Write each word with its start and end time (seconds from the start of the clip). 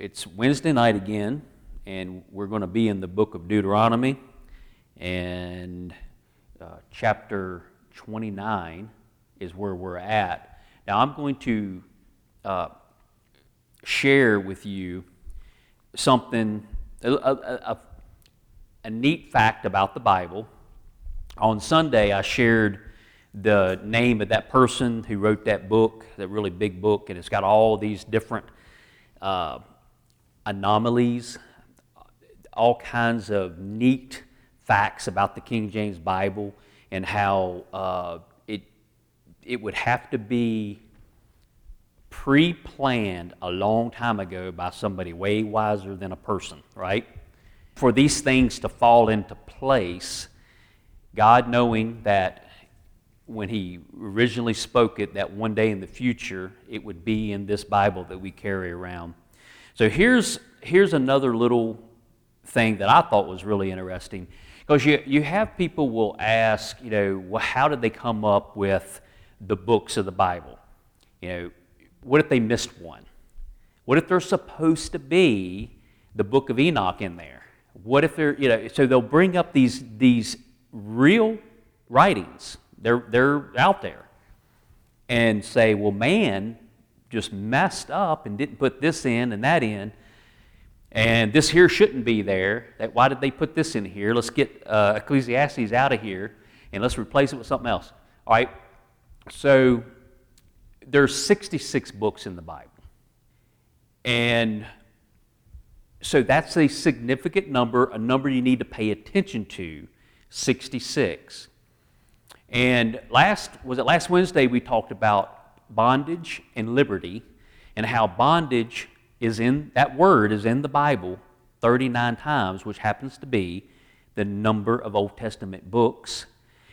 it's 0.00 0.26
Wednesday 0.26 0.72
night 0.72 0.96
again, 0.96 1.42
and 1.84 2.24
we're 2.32 2.46
going 2.46 2.62
to 2.62 2.66
be 2.66 2.88
in 2.88 3.02
the 3.02 3.06
book 3.06 3.34
of 3.34 3.48
Deuteronomy 3.48 4.18
and 4.96 5.94
uh, 6.58 6.76
chapter 6.90 7.64
29 7.96 8.88
is 9.40 9.54
where 9.54 9.74
we're 9.74 9.98
at. 9.98 10.62
Now, 10.86 11.00
I'm 11.00 11.12
going 11.12 11.36
to 11.40 11.82
uh, 12.46 12.68
share 13.84 14.40
with 14.40 14.64
you 14.64 15.04
something, 15.94 16.66
a, 17.02 17.12
a, 17.12 17.78
a, 18.84 18.90
neat 18.90 19.30
fact 19.30 19.66
about 19.66 19.92
the 19.92 20.00
Bible. 20.00 20.48
On 21.36 21.60
Sunday, 21.60 22.12
I 22.12 22.22
shared 22.22 22.78
the 23.34 23.78
name 23.84 24.22
of 24.22 24.30
that 24.30 24.48
person 24.48 25.04
who 25.04 25.18
wrote 25.18 25.44
that 25.44 25.68
book, 25.68 26.06
that 26.16 26.28
really 26.28 26.48
big 26.48 26.80
book, 26.80 27.10
and 27.10 27.18
it's 27.18 27.28
got 27.28 27.44
all 27.44 27.76
these 27.76 28.02
different 28.02 28.46
uh, 29.20 29.58
anomalies, 30.46 31.38
all 32.52 32.76
kinds 32.76 33.30
of 33.30 33.58
neat 33.58 34.22
facts 34.64 35.08
about 35.08 35.34
the 35.34 35.40
King 35.40 35.70
James 35.70 35.98
Bible 35.98 36.54
and 36.90 37.04
how 37.04 37.64
uh, 37.72 38.18
it, 38.46 38.62
it 39.42 39.60
would 39.60 39.74
have 39.74 40.10
to 40.10 40.18
be 40.18 40.80
pre 42.08 42.52
planned 42.52 43.34
a 43.40 43.50
long 43.50 43.90
time 43.90 44.20
ago 44.20 44.50
by 44.52 44.70
somebody 44.70 45.12
way 45.12 45.42
wiser 45.42 45.96
than 45.96 46.12
a 46.12 46.16
person, 46.16 46.62
right? 46.74 47.06
For 47.76 47.92
these 47.92 48.20
things 48.20 48.58
to 48.60 48.68
fall 48.68 49.08
into 49.08 49.34
place, 49.34 50.28
God 51.14 51.48
knowing 51.48 52.02
that 52.02 52.44
when 53.26 53.48
He 53.48 53.78
originally 53.98 54.54
spoke 54.54 54.98
it, 54.98 55.14
that 55.14 55.32
one 55.32 55.54
day 55.54 55.70
in 55.70 55.80
the 55.80 55.86
future 55.86 56.52
it 56.68 56.84
would 56.84 57.04
be 57.04 57.32
in 57.32 57.46
this 57.46 57.64
Bible 57.64 58.04
that 58.04 58.20
we 58.20 58.30
carry 58.30 58.72
around. 58.72 59.14
So 59.80 59.88
here's, 59.88 60.38
here's 60.60 60.92
another 60.92 61.34
little 61.34 61.78
thing 62.44 62.76
that 62.76 62.90
I 62.90 63.00
thought 63.00 63.26
was 63.26 63.44
really 63.44 63.70
interesting. 63.70 64.26
Because 64.58 64.84
you, 64.84 65.02
you 65.06 65.22
have 65.22 65.56
people 65.56 65.88
will 65.88 66.16
ask, 66.18 66.76
you 66.82 66.90
know, 66.90 67.24
well, 67.26 67.40
how 67.40 67.66
did 67.66 67.80
they 67.80 67.88
come 67.88 68.22
up 68.22 68.58
with 68.58 69.00
the 69.40 69.56
books 69.56 69.96
of 69.96 70.04
the 70.04 70.12
Bible? 70.12 70.58
You 71.22 71.28
know, 71.30 71.50
what 72.02 72.20
if 72.20 72.28
they 72.28 72.40
missed 72.40 72.78
one? 72.78 73.06
What 73.86 73.96
if 73.96 74.06
there's 74.06 74.28
supposed 74.28 74.92
to 74.92 74.98
be 74.98 75.70
the 76.14 76.24
book 76.24 76.50
of 76.50 76.60
Enoch 76.60 77.00
in 77.00 77.16
there? 77.16 77.44
What 77.82 78.04
if 78.04 78.16
they're, 78.16 78.38
you 78.38 78.50
know, 78.50 78.68
so 78.68 78.86
they'll 78.86 79.00
bring 79.00 79.34
up 79.34 79.54
these, 79.54 79.82
these 79.96 80.36
real 80.72 81.38
writings, 81.88 82.58
they're, 82.76 83.02
they're 83.08 83.50
out 83.56 83.80
there, 83.80 84.04
and 85.08 85.42
say, 85.42 85.72
well, 85.72 85.90
man 85.90 86.58
just 87.10 87.32
messed 87.32 87.90
up 87.90 88.24
and 88.24 88.38
didn't 88.38 88.58
put 88.58 88.80
this 88.80 89.04
in 89.04 89.32
and 89.32 89.44
that 89.44 89.62
in. 89.62 89.92
And 90.92 91.32
this 91.32 91.50
here 91.50 91.68
shouldn't 91.68 92.04
be 92.04 92.22
there. 92.22 92.74
That, 92.78 92.94
why 92.94 93.08
did 93.08 93.20
they 93.20 93.30
put 93.30 93.54
this 93.54 93.74
in 93.74 93.84
here? 93.84 94.14
Let's 94.14 94.30
get 94.30 94.62
uh, 94.66 94.94
Ecclesiastes 94.96 95.72
out 95.72 95.92
of 95.92 96.00
here 96.00 96.36
and 96.72 96.82
let's 96.82 96.98
replace 96.98 97.32
it 97.32 97.36
with 97.36 97.46
something 97.46 97.68
else. 97.68 97.92
All 98.26 98.34
right. 98.34 98.48
So 99.28 99.84
there's 100.86 101.14
66 101.14 101.90
books 101.92 102.26
in 102.26 102.36
the 102.36 102.42
Bible. 102.42 102.70
And 104.04 104.66
so 106.00 106.22
that's 106.22 106.56
a 106.56 106.66
significant 106.66 107.48
number, 107.48 107.90
a 107.90 107.98
number 107.98 108.28
you 108.28 108.40
need 108.40 108.60
to 108.60 108.64
pay 108.64 108.90
attention 108.90 109.44
to 109.46 109.86
66. 110.30 111.48
And 112.48 113.00
last, 113.10 113.50
was 113.64 113.78
it 113.78 113.84
last 113.84 114.10
Wednesday, 114.10 114.46
we 114.46 114.60
talked 114.60 114.90
about 114.90 115.39
bondage 115.74 116.42
and 116.54 116.74
liberty, 116.74 117.22
and 117.76 117.86
how 117.86 118.06
bondage 118.06 118.88
is 119.20 119.38
in, 119.38 119.70
that 119.74 119.96
word 119.96 120.32
is 120.32 120.44
in 120.44 120.62
the 120.62 120.68
Bible 120.68 121.18
39 121.60 122.16
times, 122.16 122.64
which 122.64 122.78
happens 122.78 123.18
to 123.18 123.26
be 123.26 123.68
the 124.14 124.24
number 124.24 124.76
of 124.78 124.96
Old 124.96 125.16
Testament 125.16 125.70
books. 125.70 126.26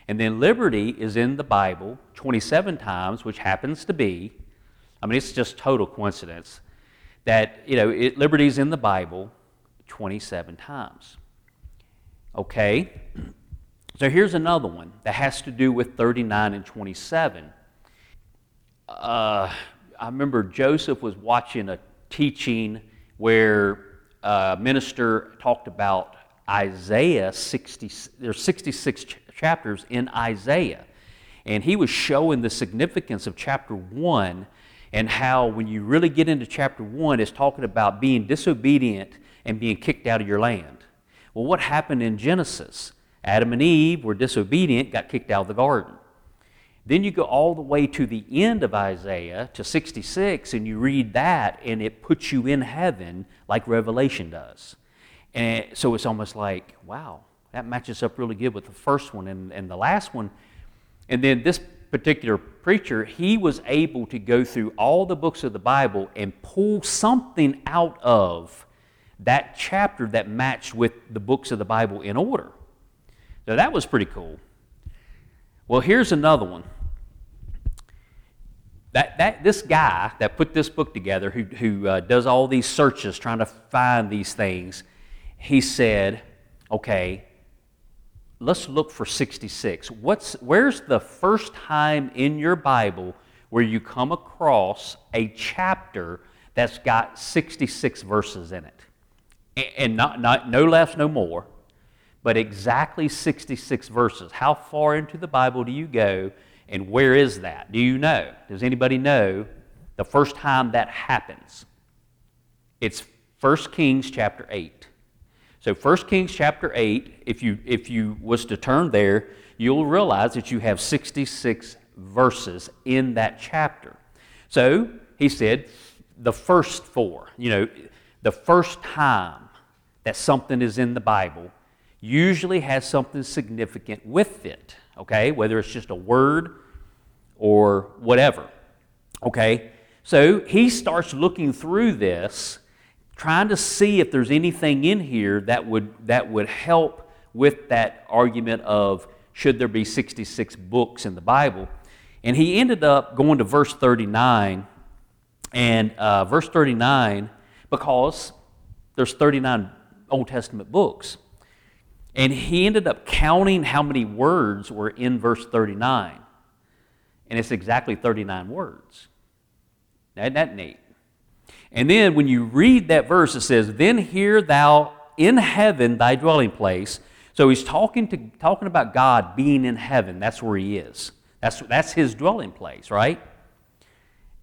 And 0.07 0.19
then 0.19 0.39
liberty 0.39 0.89
is 0.89 1.17
in 1.17 1.35
the 1.35 1.43
Bible 1.43 1.97
27 2.15 2.77
times, 2.77 3.25
which 3.25 3.39
happens 3.39 3.83
to 3.85 3.93
be, 3.93 4.31
I 5.03 5.05
mean, 5.05 5.17
it's 5.17 5.33
just 5.33 5.57
total 5.57 5.85
coincidence 5.85 6.61
that, 7.25 7.59
you 7.65 7.75
know, 7.75 7.89
it, 7.89 8.17
liberty 8.17 8.47
is 8.47 8.57
in 8.57 8.69
the 8.69 8.77
Bible 8.77 9.31
27 9.87 10.55
times. 10.55 11.17
Okay? 12.35 13.01
So 13.99 14.11
here's 14.11 14.35
another 14.35 14.67
one 14.67 14.93
that 15.05 15.15
has 15.15 15.41
to 15.41 15.51
do 15.51 15.71
with 15.71 15.97
39 15.97 16.53
and 16.53 16.63
27 16.63 17.51
uh, 18.89 19.53
I 19.99 20.05
remember 20.05 20.43
Joseph 20.43 21.01
was 21.01 21.15
watching 21.15 21.69
a 21.69 21.79
teaching 22.09 22.81
where 23.17 23.83
a 24.23 24.57
minister 24.59 25.33
talked 25.39 25.67
about 25.67 26.15
Isaiah 26.49 27.33
60. 27.33 27.91
There's 28.19 28.41
66 28.41 29.03
ch- 29.03 29.17
chapters 29.35 29.85
in 29.89 30.07
Isaiah, 30.09 30.85
and 31.45 31.63
he 31.63 31.75
was 31.75 31.89
showing 31.89 32.41
the 32.41 32.49
significance 32.49 33.27
of 33.27 33.35
chapter 33.35 33.75
one 33.75 34.47
and 34.93 35.09
how 35.09 35.47
when 35.47 35.67
you 35.67 35.83
really 35.83 36.09
get 36.09 36.29
into 36.29 36.45
chapter 36.45 36.83
one, 36.83 37.19
it's 37.19 37.31
talking 37.31 37.63
about 37.63 37.99
being 37.99 38.25
disobedient 38.25 39.11
and 39.43 39.59
being 39.59 39.75
kicked 39.75 40.07
out 40.07 40.21
of 40.21 40.27
your 40.27 40.39
land. 40.39 40.77
Well, 41.33 41.45
what 41.45 41.59
happened 41.59 42.01
in 42.01 42.17
Genesis? 42.17 42.93
Adam 43.23 43.51
and 43.51 43.61
Eve 43.61 44.05
were 44.05 44.13
disobedient, 44.13 44.91
got 44.91 45.09
kicked 45.09 45.29
out 45.29 45.41
of 45.41 45.47
the 45.47 45.53
garden. 45.53 45.93
Then 46.87 47.03
you 47.03 47.11
go 47.11 47.23
all 47.23 47.53
the 47.53 47.61
way 47.61 47.85
to 47.85 48.05
the 48.05 48.23
end 48.31 48.63
of 48.63 48.73
Isaiah 48.73 49.49
to 49.53 49.63
66 49.63 50.53
and 50.53 50.65
you 50.65 50.77
read 50.79 51.11
that 51.13 51.59
and 51.65 51.81
it 51.81 52.01
puts 52.01 52.31
you 52.31 52.47
in 52.47 52.61
heaven 52.61 53.25
like 53.49 53.67
Revelation 53.67 54.29
does. 54.29 54.77
And 55.33 55.65
so 55.73 55.95
it's 55.95 56.05
almost 56.05 56.37
like, 56.37 56.77
wow, 56.85 57.25
that 57.51 57.65
matches 57.65 58.03
up 58.03 58.17
really 58.17 58.35
good 58.35 58.53
with 58.53 58.63
the 58.63 58.71
first 58.71 59.13
one 59.13 59.27
and, 59.27 59.51
and 59.51 59.69
the 59.69 59.75
last 59.75 60.13
one. 60.13 60.31
And 61.09 61.21
then 61.21 61.43
this 61.43 61.59
particular 61.91 62.37
preacher, 62.37 63.03
he 63.03 63.37
was 63.37 63.61
able 63.65 64.05
to 64.07 64.17
go 64.17 64.45
through 64.45 64.69
all 64.77 65.05
the 65.05 65.15
books 65.15 65.43
of 65.43 65.51
the 65.51 65.59
Bible 65.59 66.09
and 66.15 66.41
pull 66.41 66.81
something 66.83 67.61
out 67.65 68.01
of 68.01 68.65
that 69.19 69.57
chapter 69.57 70.07
that 70.07 70.29
matched 70.29 70.73
with 70.73 70.93
the 71.11 71.19
books 71.19 71.51
of 71.51 71.59
the 71.59 71.65
Bible 71.65 71.99
in 72.01 72.15
order. 72.15 72.53
So 73.45 73.57
that 73.57 73.73
was 73.73 73.85
pretty 73.85 74.05
cool. 74.05 74.39
Well, 75.67 75.81
here's 75.81 76.13
another 76.13 76.45
one. 76.45 76.63
That, 78.97 79.15
that, 79.19 79.43
this 79.43 79.61
guy 79.61 80.11
that 80.17 80.37
put 80.37 80.55
this 80.55 80.69
book 80.69 80.91
together, 80.91 81.29
who, 81.29 81.43
who 81.43 81.87
uh, 81.87 81.99
does 81.99 82.25
all 82.25 82.47
these 82.47 82.65
searches 82.65 83.19
trying 83.19 83.37
to 83.37 83.45
find 83.45 84.09
these 84.09 84.33
things, 84.33 84.81
he 85.37 85.61
said, 85.61 86.23
okay, 86.71 87.23
let's 88.39 88.67
look 88.67 88.89
for 88.89 89.05
66. 89.05 89.91
What's, 89.91 90.33
where's 90.41 90.81
the 90.81 90.99
first 90.99 91.53
time 91.53 92.09
in 92.15 92.39
your 92.39 92.55
Bible 92.55 93.15
where 93.51 93.61
you 93.61 93.79
come 93.79 94.11
across 94.11 94.97
a 95.13 95.27
chapter 95.27 96.21
that's 96.55 96.79
got 96.79 97.19
66 97.19 98.01
verses 98.01 98.51
in 98.51 98.65
it? 98.65 99.73
And 99.77 99.95
not, 99.95 100.19
not, 100.19 100.49
no 100.49 100.65
less, 100.65 100.97
no 100.97 101.07
more, 101.07 101.45
but 102.23 102.35
exactly 102.35 103.09
66 103.09 103.89
verses. 103.89 104.31
How 104.31 104.55
far 104.55 104.95
into 104.95 105.19
the 105.19 105.27
Bible 105.27 105.63
do 105.63 105.71
you 105.71 105.85
go 105.85 106.31
and 106.69 106.89
where 106.89 107.15
is 107.15 107.41
that? 107.41 107.71
Do 107.71 107.79
you 107.79 107.97
know? 107.97 108.33
Does 108.49 108.63
anybody 108.63 108.97
know 108.97 109.45
the 109.95 110.03
first 110.03 110.35
time 110.35 110.71
that 110.71 110.89
happens? 110.89 111.65
It's 112.81 113.03
1 113.39 113.57
Kings 113.71 114.11
chapter 114.11 114.45
8. 114.49 114.87
So 115.59 115.73
1 115.73 115.97
Kings 116.07 116.33
chapter 116.33 116.71
8, 116.75 117.23
if 117.25 117.41
you 117.41 117.57
if 117.65 117.89
you 117.89 118.17
was 118.21 118.45
to 118.45 118.57
turn 118.57 118.91
there, 118.91 119.29
you'll 119.57 119.85
realize 119.85 120.33
that 120.33 120.51
you 120.51 120.59
have 120.59 120.79
66 120.79 121.77
verses 121.97 122.69
in 122.85 123.15
that 123.15 123.39
chapter. 123.39 123.95
So 124.49 124.89
he 125.17 125.29
said 125.29 125.67
the 126.17 126.33
first 126.33 126.83
four, 126.83 127.29
you 127.37 127.49
know, 127.49 127.67
the 128.21 128.31
first 128.31 128.81
time 128.83 129.49
that 130.03 130.15
something 130.15 130.61
is 130.61 130.77
in 130.77 130.93
the 130.93 130.99
Bible 130.99 131.51
usually 131.99 132.59
has 132.61 132.87
something 132.87 133.23
significant 133.23 134.05
with 134.05 134.45
it 134.45 134.75
okay? 134.99 135.31
Whether 135.31 135.59
it's 135.59 135.71
just 135.71 135.89
a 135.89 135.95
word 135.95 136.59
or 137.37 137.91
whatever, 137.99 138.49
okay? 139.23 139.71
So 140.03 140.39
he 140.41 140.69
starts 140.69 141.13
looking 141.13 141.53
through 141.53 141.93
this, 141.93 142.59
trying 143.15 143.49
to 143.49 143.57
see 143.57 143.99
if 143.99 144.11
there's 144.11 144.31
anything 144.31 144.83
in 144.83 144.99
here 144.99 145.41
that 145.41 145.65
would, 145.65 145.93
that 146.07 146.31
would 146.31 146.47
help 146.47 147.11
with 147.33 147.69
that 147.69 148.05
argument 148.09 148.61
of 148.63 149.07
should 149.33 149.59
there 149.59 149.67
be 149.67 149.85
66 149.85 150.55
books 150.55 151.05
in 151.05 151.13
the 151.13 151.21
Bible. 151.21 151.67
And 152.23 152.35
he 152.35 152.59
ended 152.59 152.83
up 152.83 153.15
going 153.15 153.37
to 153.37 153.43
verse 153.43 153.73
39, 153.73 154.65
and 155.53 155.91
uh, 155.97 156.25
verse 156.25 156.49
39, 156.49 157.29
because 157.69 158.31
there's 158.95 159.13
39 159.13 159.69
Old 160.09 160.27
Testament 160.27 160.71
books. 160.71 161.17
And 162.17 162.33
he 162.33 162.65
ended 162.65 162.87
up 162.87 163.05
counting 163.05 163.63
how 163.63 163.83
many 163.83 164.03
words 164.03 164.71
were 164.71 164.89
in 164.89 165.19
verse 165.19 165.45
39. 165.45 166.19
And 167.29 167.39
it's 167.39 167.51
exactly 167.51 167.95
39 167.95 168.49
words. 168.49 169.07
Isn't 170.15 170.33
that 170.33 170.55
neat? 170.55 170.79
And 171.71 171.87
then 171.89 172.15
when 172.15 172.27
you 172.27 172.45
read 172.45 172.87
that 172.87 173.07
verse, 173.07 173.35
it 173.35 173.41
says, 173.41 173.75
Then 173.75 173.99
hear 173.99 174.41
thou 174.41 174.93
in 175.15 175.37
heaven 175.37 175.99
thy 175.99 176.15
dwelling 176.15 176.51
place. 176.51 176.99
So 177.33 177.49
he's 177.49 177.63
talking, 177.63 178.07
to, 178.07 178.17
talking 178.39 178.67
about 178.67 178.95
God 178.95 179.35
being 179.35 179.63
in 179.63 179.75
heaven. 179.75 180.19
That's 180.19 180.41
where 180.41 180.57
he 180.57 180.77
is. 180.77 181.11
That's, 181.39 181.59
that's 181.61 181.93
his 181.93 182.15
dwelling 182.15 182.51
place, 182.51 182.89
right? 182.89 183.21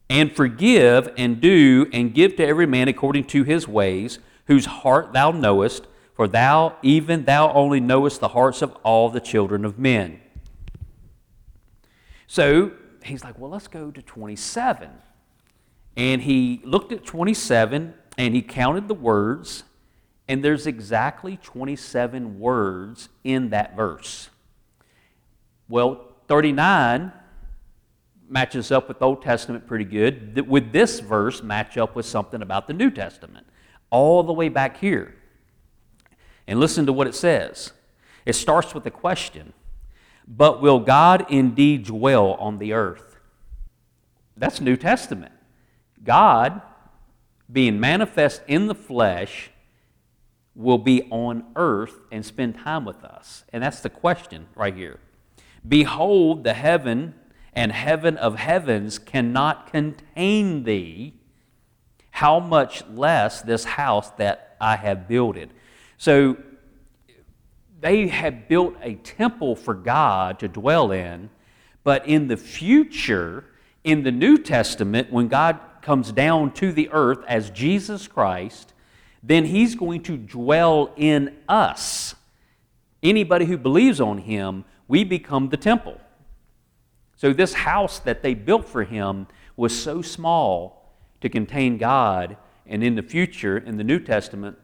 And 0.09 0.31
forgive 0.31 1.13
and 1.17 1.41
do 1.41 1.89
and 1.93 2.15
give 2.15 2.37
to 2.37 2.47
every 2.47 2.67
man 2.67 2.87
according 2.87 3.25
to 3.25 3.43
his 3.43 3.67
ways, 3.67 4.21
whose 4.47 4.67
heart 4.67 5.13
thou 5.13 5.33
knowest, 5.33 5.89
for 6.15 6.29
thou, 6.29 6.77
even 6.83 7.25
thou 7.25 7.53
only 7.53 7.81
knowest 7.81 8.21
the 8.21 8.29
hearts 8.29 8.63
of 8.63 8.73
all 8.83 9.11
the 9.11 9.21
children 9.21 9.65
of 9.65 9.79
men. 9.79 10.21
So 12.27 12.73
he's 13.05 13.25
like, 13.25 13.39
well, 13.39 13.51
let's 13.51 13.69
go 13.69 13.91
to 13.91 14.01
27. 14.01 14.91
And 15.97 16.23
he 16.23 16.61
looked 16.65 16.93
at 16.93 17.05
27 17.05 17.95
and 18.17 18.35
he 18.35 18.43
counted 18.43 18.89
the 18.89 18.95
words, 18.95 19.65
and 20.29 20.45
there's 20.45 20.67
exactly 20.67 21.37
27 21.43 22.39
words 22.39 23.09
in 23.25 23.51
that 23.51 23.77
verse. 23.77 24.31
Well, 25.69 26.13
39 26.29 27.13
matches 28.29 28.71
up 28.71 28.89
with 28.89 29.01
the 29.01 29.05
Old 29.05 29.23
Testament 29.23 29.67
pretty 29.67 29.85
good. 29.85 30.47
Would 30.49 30.73
this 30.73 31.01
verse, 31.01 31.43
match 31.43 31.77
up 31.77 31.97
with 31.97 32.07
something 32.07 32.41
about 32.41 32.67
the 32.67 32.73
New 32.73 32.91
Testament, 32.91 33.47
all 33.91 34.23
the 34.23 34.33
way 34.33 34.49
back 34.49 34.79
here. 34.79 35.15
And 36.47 36.61
listen 36.61 36.87
to 36.87 36.93
what 36.93 37.07
it 37.07 37.15
says. 37.15 37.73
It 38.27 38.35
starts 38.35 38.75
with 38.75 38.87
a 38.87 38.91
question 38.91 39.53
But 40.27 40.61
will 40.63 40.81
God 40.81 41.27
indeed 41.31 41.85
dwell 41.85 42.35
on 42.35 42.59
the 42.59 42.73
earth? 42.73 43.17
That's 44.37 44.61
New 44.61 44.77
Testament. 44.77 45.33
God, 46.03 46.61
being 47.51 47.81
manifest 47.81 48.43
in 48.47 48.67
the 48.67 48.75
flesh, 48.75 49.51
will 50.55 50.79
be 50.79 51.03
on 51.11 51.45
earth 51.57 52.01
and 52.13 52.25
spend 52.25 52.59
time 52.59 52.85
with 52.85 53.05
us. 53.05 53.45
And 53.53 53.63
that's 53.63 53.81
the 53.81 53.91
question 53.91 54.47
right 54.55 54.75
here. 54.75 55.01
Behold, 55.67 56.45
the 56.45 56.55
heaven 56.55 57.15
and 57.53 57.73
heaven 57.73 58.17
of 58.17 58.37
heavens 58.37 58.99
cannot 58.99 59.73
contain 59.73 60.65
thee, 60.65 61.15
how 62.11 62.39
much 62.39 62.87
less 62.89 63.43
this 63.43 63.65
house 63.65 64.11
that 64.13 64.57
I 64.61 64.77
have 64.77 65.09
builded. 65.09 65.51
So 66.05 66.37
they 67.81 68.09
have 68.09 68.47
built 68.47 68.75
a 68.83 68.97
temple 68.97 69.57
for 69.57 69.73
God 69.73 70.39
to 70.41 70.49
dwell 70.49 70.93
in, 70.93 71.31
but 71.83 72.07
in 72.07 72.29
the 72.29 72.37
future, 72.37 73.47
in 73.85 74.03
the 74.03 74.13
New 74.13 74.37
Testament, 74.37 75.11
when 75.11 75.29
God 75.29 75.59
comes 75.81 76.13
down 76.13 76.53
to 76.57 76.73
the 76.73 76.91
earth 76.93 77.25
as 77.27 77.49
Jesus 77.49 78.07
Christ, 78.07 78.75
then 79.23 79.47
he's 79.47 79.77
going 79.77 80.03
to 80.03 80.19
dwell 80.19 80.93
in 80.99 81.39
us. 81.49 82.15
Anybody 83.03 83.47
who 83.47 83.57
believes 83.57 83.99
on 83.99 84.19
him, 84.19 84.67
we 84.87 85.05
become 85.05 85.49
the 85.49 85.57
temple. 85.57 85.99
So, 87.17 87.33
this 87.33 87.55
house 87.55 87.99
that 88.01 88.23
they 88.23 88.35
built 88.35 88.69
for 88.69 88.85
him 88.85 89.27
was 89.57 89.75
so 89.75 90.03
small 90.03 90.93
to 91.23 91.31
contain 91.31 91.79
God, 91.79 92.37
and 92.67 92.85
in 92.85 92.95
the 92.95 93.03
future, 93.03 93.57
in 93.57 93.79
the 93.79 93.85
New 93.85 94.01
Testament, 94.01 94.59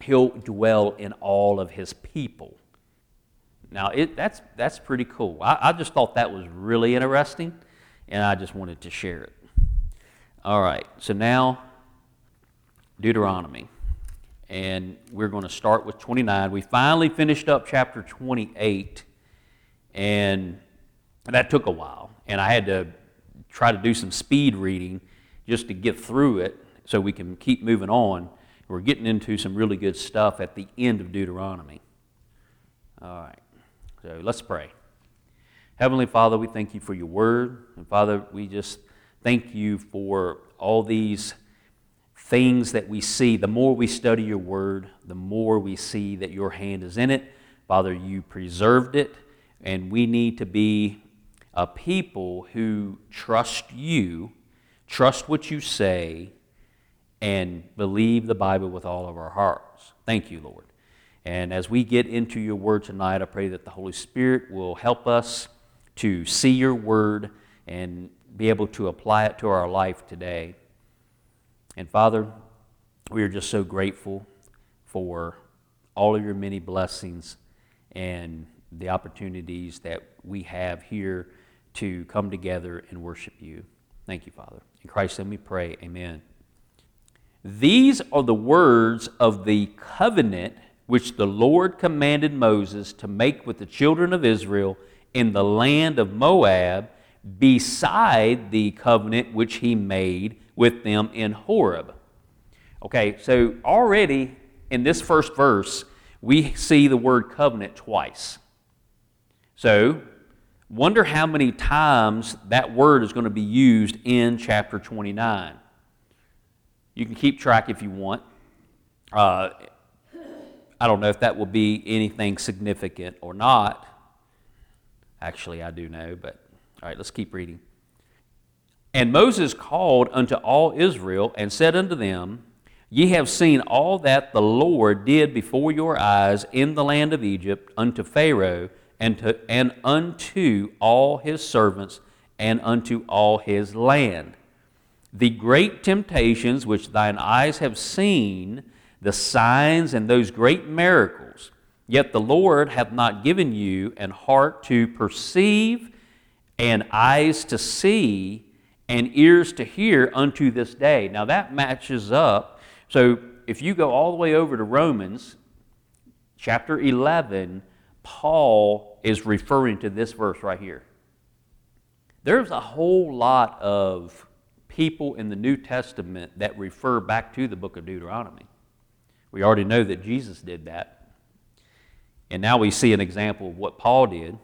he'll 0.00 0.28
dwell 0.28 0.92
in 0.98 1.12
all 1.14 1.60
of 1.60 1.70
his 1.70 1.92
people. 1.92 2.56
Now, 3.70 3.88
it, 3.88 4.16
that's, 4.16 4.40
that's 4.56 4.78
pretty 4.78 5.04
cool. 5.04 5.38
I, 5.40 5.58
I 5.60 5.72
just 5.72 5.92
thought 5.92 6.14
that 6.14 6.32
was 6.32 6.46
really 6.48 6.94
interesting, 6.94 7.52
and 8.08 8.22
I 8.22 8.34
just 8.34 8.54
wanted 8.54 8.80
to 8.82 8.90
share 8.90 9.22
it. 9.22 9.32
All 10.44 10.62
right, 10.62 10.86
so 10.98 11.12
now 11.12 11.62
Deuteronomy. 13.00 13.68
And 14.48 14.96
we're 15.10 15.28
going 15.28 15.42
to 15.42 15.48
start 15.48 15.84
with 15.84 15.98
29. 15.98 16.50
We 16.50 16.60
finally 16.60 17.08
finished 17.08 17.48
up 17.48 17.66
chapter 17.66 18.02
28, 18.02 19.04
and 19.94 20.60
that 21.24 21.50
took 21.50 21.66
a 21.66 21.70
while. 21.70 22.10
And 22.26 22.40
I 22.40 22.52
had 22.52 22.66
to 22.66 22.88
try 23.48 23.72
to 23.72 23.78
do 23.78 23.94
some 23.94 24.10
speed 24.10 24.54
reading 24.54 25.00
just 25.48 25.68
to 25.68 25.74
get 25.74 25.98
through 25.98 26.38
it 26.38 26.56
so 26.84 27.00
we 27.00 27.12
can 27.12 27.36
keep 27.36 27.62
moving 27.62 27.90
on. 27.90 28.28
We're 28.68 28.80
getting 28.80 29.06
into 29.06 29.36
some 29.36 29.54
really 29.54 29.76
good 29.76 29.96
stuff 29.96 30.40
at 30.40 30.54
the 30.54 30.66
end 30.78 31.00
of 31.00 31.12
Deuteronomy. 31.12 31.82
All 33.02 33.20
right, 33.20 33.38
so 34.02 34.20
let's 34.22 34.40
pray. 34.40 34.72
Heavenly 35.76 36.06
Father, 36.06 36.38
we 36.38 36.46
thank 36.46 36.72
you 36.72 36.80
for 36.80 36.94
your 36.94 37.06
word. 37.06 37.66
And 37.76 37.86
Father, 37.86 38.24
we 38.32 38.46
just 38.46 38.78
thank 39.22 39.54
you 39.54 39.76
for 39.78 40.38
all 40.58 40.82
these 40.82 41.34
things 42.16 42.72
that 42.72 42.88
we 42.88 43.00
see. 43.00 43.36
The 43.36 43.48
more 43.48 43.76
we 43.76 43.86
study 43.86 44.22
your 44.22 44.38
word, 44.38 44.88
the 45.04 45.14
more 45.14 45.58
we 45.58 45.76
see 45.76 46.16
that 46.16 46.30
your 46.30 46.50
hand 46.50 46.82
is 46.82 46.96
in 46.96 47.10
it. 47.10 47.24
Father, 47.68 47.92
you 47.92 48.22
preserved 48.22 48.96
it, 48.96 49.14
and 49.62 49.90
we 49.90 50.06
need 50.06 50.38
to 50.38 50.46
be 50.46 51.02
a 51.52 51.66
people 51.66 52.46
who 52.52 52.98
trust 53.10 53.72
you, 53.72 54.32
trust 54.86 55.28
what 55.28 55.50
you 55.50 55.60
say, 55.60 56.32
and 57.24 57.64
believe 57.74 58.26
the 58.26 58.34
Bible 58.34 58.68
with 58.68 58.84
all 58.84 59.08
of 59.08 59.16
our 59.16 59.30
hearts. 59.30 59.92
Thank 60.04 60.30
you, 60.30 60.42
Lord. 60.42 60.66
And 61.24 61.54
as 61.54 61.70
we 61.70 61.82
get 61.82 62.06
into 62.06 62.38
your 62.38 62.56
word 62.56 62.84
tonight, 62.84 63.22
I 63.22 63.24
pray 63.24 63.48
that 63.48 63.64
the 63.64 63.70
Holy 63.70 63.94
Spirit 63.94 64.50
will 64.50 64.74
help 64.74 65.06
us 65.06 65.48
to 65.96 66.26
see 66.26 66.50
your 66.50 66.74
word 66.74 67.30
and 67.66 68.10
be 68.36 68.50
able 68.50 68.66
to 68.66 68.88
apply 68.88 69.24
it 69.24 69.38
to 69.38 69.48
our 69.48 69.66
life 69.66 70.06
today. 70.06 70.54
And 71.78 71.88
Father, 71.88 72.30
we 73.10 73.22
are 73.22 73.28
just 73.30 73.48
so 73.48 73.64
grateful 73.64 74.26
for 74.84 75.38
all 75.94 76.14
of 76.14 76.22
your 76.22 76.34
many 76.34 76.58
blessings 76.58 77.38
and 77.92 78.46
the 78.70 78.90
opportunities 78.90 79.78
that 79.78 80.02
we 80.24 80.42
have 80.42 80.82
here 80.82 81.28
to 81.74 82.04
come 82.04 82.30
together 82.30 82.84
and 82.90 83.02
worship 83.02 83.32
you. 83.40 83.64
Thank 84.04 84.26
you, 84.26 84.32
Father. 84.32 84.60
In 84.82 84.90
Christ's 84.90 85.20
name 85.20 85.30
we 85.30 85.38
pray. 85.38 85.78
Amen. 85.82 86.20
These 87.44 88.00
are 88.12 88.22
the 88.22 88.34
words 88.34 89.08
of 89.20 89.44
the 89.44 89.66
covenant 89.76 90.56
which 90.86 91.16
the 91.16 91.26
Lord 91.26 91.78
commanded 91.78 92.32
Moses 92.32 92.92
to 92.94 93.08
make 93.08 93.46
with 93.46 93.58
the 93.58 93.66
children 93.66 94.12
of 94.12 94.24
Israel 94.24 94.76
in 95.12 95.32
the 95.32 95.44
land 95.44 95.98
of 95.98 96.12
Moab, 96.12 96.88
beside 97.38 98.50
the 98.50 98.72
covenant 98.72 99.32
which 99.32 99.56
he 99.56 99.74
made 99.74 100.40
with 100.56 100.84
them 100.84 101.10
in 101.14 101.32
Horeb. 101.32 101.94
Okay, 102.82 103.16
so 103.18 103.54
already 103.64 104.36
in 104.70 104.82
this 104.82 105.00
first 105.00 105.34
verse, 105.36 105.84
we 106.20 106.54
see 106.54 106.88
the 106.88 106.96
word 106.96 107.30
covenant 107.30 107.76
twice. 107.76 108.38
So 109.56 110.02
Wonder 110.70 111.04
how 111.04 111.26
many 111.26 111.52
times 111.52 112.36
that 112.48 112.74
word 112.74 113.04
is 113.04 113.12
going 113.12 113.24
to 113.24 113.30
be 113.30 113.42
used 113.42 113.96
in 114.02 114.38
chapter 114.38 114.78
29. 114.78 115.54
You 116.94 117.04
can 117.06 117.14
keep 117.14 117.40
track 117.40 117.68
if 117.68 117.82
you 117.82 117.90
want. 117.90 118.22
Uh, 119.12 119.50
I 120.80 120.86
don't 120.86 121.00
know 121.00 121.08
if 121.08 121.20
that 121.20 121.36
will 121.36 121.46
be 121.46 121.82
anything 121.86 122.38
significant 122.38 123.16
or 123.20 123.34
not. 123.34 123.86
Actually, 125.20 125.62
I 125.62 125.70
do 125.70 125.88
know, 125.88 126.16
but 126.20 126.38
all 126.82 126.88
right, 126.88 126.96
let's 126.96 127.10
keep 127.10 127.32
reading. 127.32 127.60
And 128.92 129.10
Moses 129.10 129.54
called 129.54 130.08
unto 130.12 130.36
all 130.36 130.72
Israel 130.76 131.32
and 131.36 131.52
said 131.52 131.74
unto 131.74 131.94
them, 131.94 132.44
Ye 132.90 133.08
have 133.08 133.28
seen 133.28 133.60
all 133.62 133.98
that 134.00 134.32
the 134.32 134.42
Lord 134.42 135.04
did 135.04 135.34
before 135.34 135.72
your 135.72 135.98
eyes 135.98 136.46
in 136.52 136.74
the 136.74 136.84
land 136.84 137.12
of 137.12 137.24
Egypt 137.24 137.72
unto 137.76 138.04
Pharaoh 138.04 138.68
and, 139.00 139.18
to, 139.18 139.38
and 139.50 139.74
unto 139.82 140.72
all 140.78 141.18
his 141.18 141.46
servants 141.46 142.00
and 142.38 142.60
unto 142.62 143.04
all 143.08 143.38
his 143.38 143.74
land. 143.74 144.34
The 145.16 145.30
great 145.30 145.84
temptations 145.84 146.66
which 146.66 146.90
thine 146.90 147.18
eyes 147.18 147.58
have 147.58 147.78
seen, 147.78 148.64
the 149.00 149.12
signs 149.12 149.94
and 149.94 150.10
those 150.10 150.32
great 150.32 150.66
miracles, 150.66 151.52
yet 151.86 152.12
the 152.12 152.20
Lord 152.20 152.70
hath 152.70 152.90
not 152.90 153.22
given 153.22 153.52
you 153.52 153.92
an 153.96 154.10
heart 154.10 154.64
to 154.64 154.88
perceive, 154.88 155.90
and 156.58 156.84
eyes 156.90 157.44
to 157.46 157.58
see, 157.58 158.44
and 158.88 159.10
ears 159.14 159.52
to 159.54 159.64
hear 159.64 160.10
unto 160.14 160.50
this 160.50 160.74
day. 160.74 161.08
Now 161.08 161.24
that 161.26 161.54
matches 161.54 162.10
up. 162.10 162.60
So 162.88 163.18
if 163.46 163.62
you 163.62 163.74
go 163.74 163.90
all 163.92 164.10
the 164.10 164.16
way 164.16 164.34
over 164.34 164.56
to 164.56 164.64
Romans 164.64 165.36
chapter 166.36 166.78
11, 166.80 167.62
Paul 168.02 168.98
is 169.02 169.24
referring 169.24 169.78
to 169.78 169.90
this 169.90 170.12
verse 170.12 170.42
right 170.42 170.60
here. 170.60 170.82
There's 172.24 172.50
a 172.50 172.60
whole 172.60 173.14
lot 173.14 173.60
of 173.60 174.26
people 174.74 175.14
in 175.14 175.28
the 175.28 175.36
New 175.36 175.56
Testament 175.56 176.32
that 176.38 176.58
refer 176.58 177.00
back 177.00 177.34
to 177.34 177.46
the 177.46 177.56
book 177.56 177.76
of 177.76 177.86
Deuteronomy. 177.86 178.46
We 179.30 179.42
already 179.42 179.64
know 179.64 179.84
that 179.84 180.02
Jesus 180.02 180.40
did 180.40 180.64
that. 180.66 181.12
And 182.30 182.42
now 182.42 182.58
we 182.58 182.70
see 182.70 182.92
an 182.92 183.00
example 183.00 183.48
of 183.48 183.58
what 183.58 183.78
Paul 183.78 184.08
did, 184.08 184.38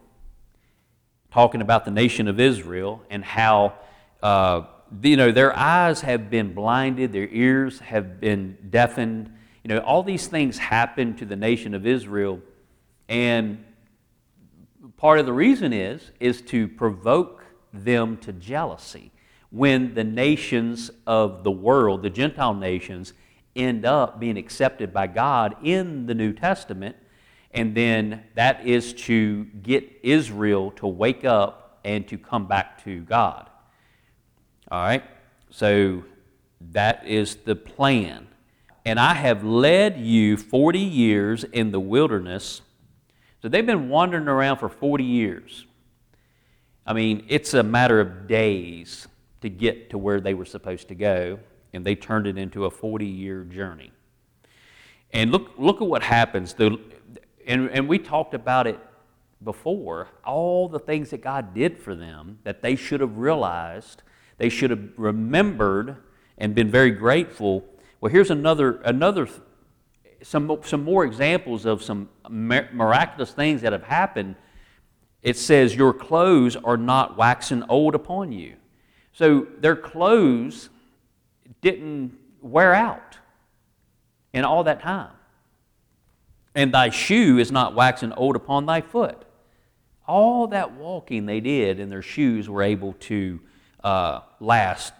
talking 1.32 1.60
about 1.60 1.84
the 1.84 1.90
nation 1.90 2.28
of 2.28 2.38
Israel 2.38 3.02
and 3.10 3.24
how 3.24 3.74
uh, 4.22 4.62
you 5.02 5.16
know, 5.16 5.30
their 5.30 5.56
eyes 5.56 6.00
have 6.02 6.30
been 6.30 6.52
blinded, 6.52 7.12
their 7.12 7.28
ears 7.28 7.78
have 7.80 8.20
been 8.20 8.56
deafened. 8.70 9.32
You 9.64 9.68
know, 9.68 9.78
all 9.78 10.02
these 10.02 10.26
things 10.26 10.58
happen 10.58 11.16
to 11.16 11.24
the 11.24 11.36
nation 11.36 11.74
of 11.74 11.86
Israel, 11.86 12.40
and 13.08 13.64
part 14.96 15.18
of 15.20 15.26
the 15.26 15.32
reason 15.32 15.72
is 15.72 16.10
is 16.18 16.42
to 16.42 16.68
provoke 16.68 17.44
them 17.72 18.16
to 18.18 18.32
jealousy. 18.32 19.12
When 19.50 19.94
the 19.94 20.04
nations 20.04 20.90
of 21.06 21.42
the 21.42 21.50
world, 21.50 22.02
the 22.02 22.10
Gentile 22.10 22.54
nations, 22.54 23.12
end 23.56 23.84
up 23.84 24.20
being 24.20 24.36
accepted 24.36 24.92
by 24.92 25.08
God 25.08 25.56
in 25.62 26.06
the 26.06 26.14
New 26.14 26.32
Testament, 26.32 26.96
and 27.50 27.74
then 27.74 28.22
that 28.36 28.64
is 28.64 28.92
to 28.92 29.44
get 29.62 29.84
Israel 30.02 30.70
to 30.72 30.86
wake 30.86 31.24
up 31.24 31.80
and 31.84 32.06
to 32.08 32.16
come 32.16 32.46
back 32.46 32.82
to 32.84 33.00
God. 33.00 33.50
All 34.70 34.82
right? 34.82 35.02
So 35.50 36.04
that 36.72 37.06
is 37.06 37.36
the 37.36 37.56
plan. 37.56 38.28
And 38.84 39.00
I 39.00 39.14
have 39.14 39.44
led 39.44 39.98
you 39.98 40.36
40 40.36 40.78
years 40.78 41.44
in 41.44 41.72
the 41.72 41.80
wilderness. 41.80 42.62
So 43.42 43.48
they've 43.48 43.66
been 43.66 43.88
wandering 43.88 44.28
around 44.28 44.58
for 44.58 44.68
40 44.68 45.04
years. 45.04 45.66
I 46.86 46.92
mean, 46.92 47.24
it's 47.28 47.54
a 47.54 47.62
matter 47.62 48.00
of 48.00 48.26
days 48.26 49.06
to 49.40 49.48
get 49.48 49.90
to 49.90 49.98
where 49.98 50.20
they 50.20 50.34
were 50.34 50.44
supposed 50.44 50.88
to 50.88 50.94
go, 50.94 51.38
and 51.72 51.84
they 51.84 51.94
turned 51.94 52.26
it 52.26 52.36
into 52.36 52.64
a 52.64 52.70
40 52.70 53.06
year 53.06 53.44
journey. 53.44 53.92
And 55.12 55.32
look, 55.32 55.52
look 55.58 55.80
at 55.80 55.88
what 55.88 56.02
happens. 56.02 56.54
The, 56.54 56.78
and, 57.46 57.70
and 57.70 57.88
we 57.88 57.98
talked 57.98 58.34
about 58.34 58.66
it 58.66 58.78
before 59.42 60.08
all 60.24 60.68
the 60.68 60.78
things 60.78 61.10
that 61.10 61.22
God 61.22 61.54
did 61.54 61.78
for 61.78 61.94
them 61.94 62.38
that 62.44 62.62
they 62.62 62.76
should 62.76 63.00
have 63.00 63.16
realized, 63.16 64.02
they 64.38 64.48
should 64.48 64.70
have 64.70 64.90
remembered 64.96 65.96
and 66.38 66.54
been 66.54 66.70
very 66.70 66.90
grateful. 66.90 67.64
Well, 68.00 68.12
here's 68.12 68.30
another, 68.30 68.80
another 68.84 69.28
some, 70.22 70.58
some 70.64 70.84
more 70.84 71.04
examples 71.04 71.64
of 71.66 71.82
some 71.82 72.08
miraculous 72.28 73.32
things 73.32 73.62
that 73.62 73.72
have 73.72 73.84
happened. 73.84 74.36
It 75.22 75.36
says, 75.36 75.74
Your 75.74 75.92
clothes 75.92 76.56
are 76.56 76.76
not 76.76 77.16
waxing 77.16 77.64
old 77.68 77.94
upon 77.94 78.32
you. 78.32 78.56
So 79.20 79.46
their 79.60 79.76
clothes 79.76 80.70
didn't 81.60 82.18
wear 82.42 82.74
out 82.74 83.18
in 84.32 84.44
all 84.44 84.64
that 84.64 84.80
time 84.80 85.10
and 86.54 86.72
thy 86.72 86.90
shoe 86.90 87.38
is 87.38 87.52
not 87.52 87.74
waxing 87.74 88.12
old 88.12 88.36
upon 88.36 88.66
thy 88.66 88.80
foot. 88.80 89.24
All 90.06 90.48
that 90.48 90.72
walking 90.72 91.26
they 91.26 91.40
did, 91.40 91.78
and 91.78 91.90
their 91.90 92.02
shoes 92.02 92.48
were 92.48 92.62
able 92.62 92.94
to 92.94 93.40
uh, 93.84 94.20
last. 94.40 94.92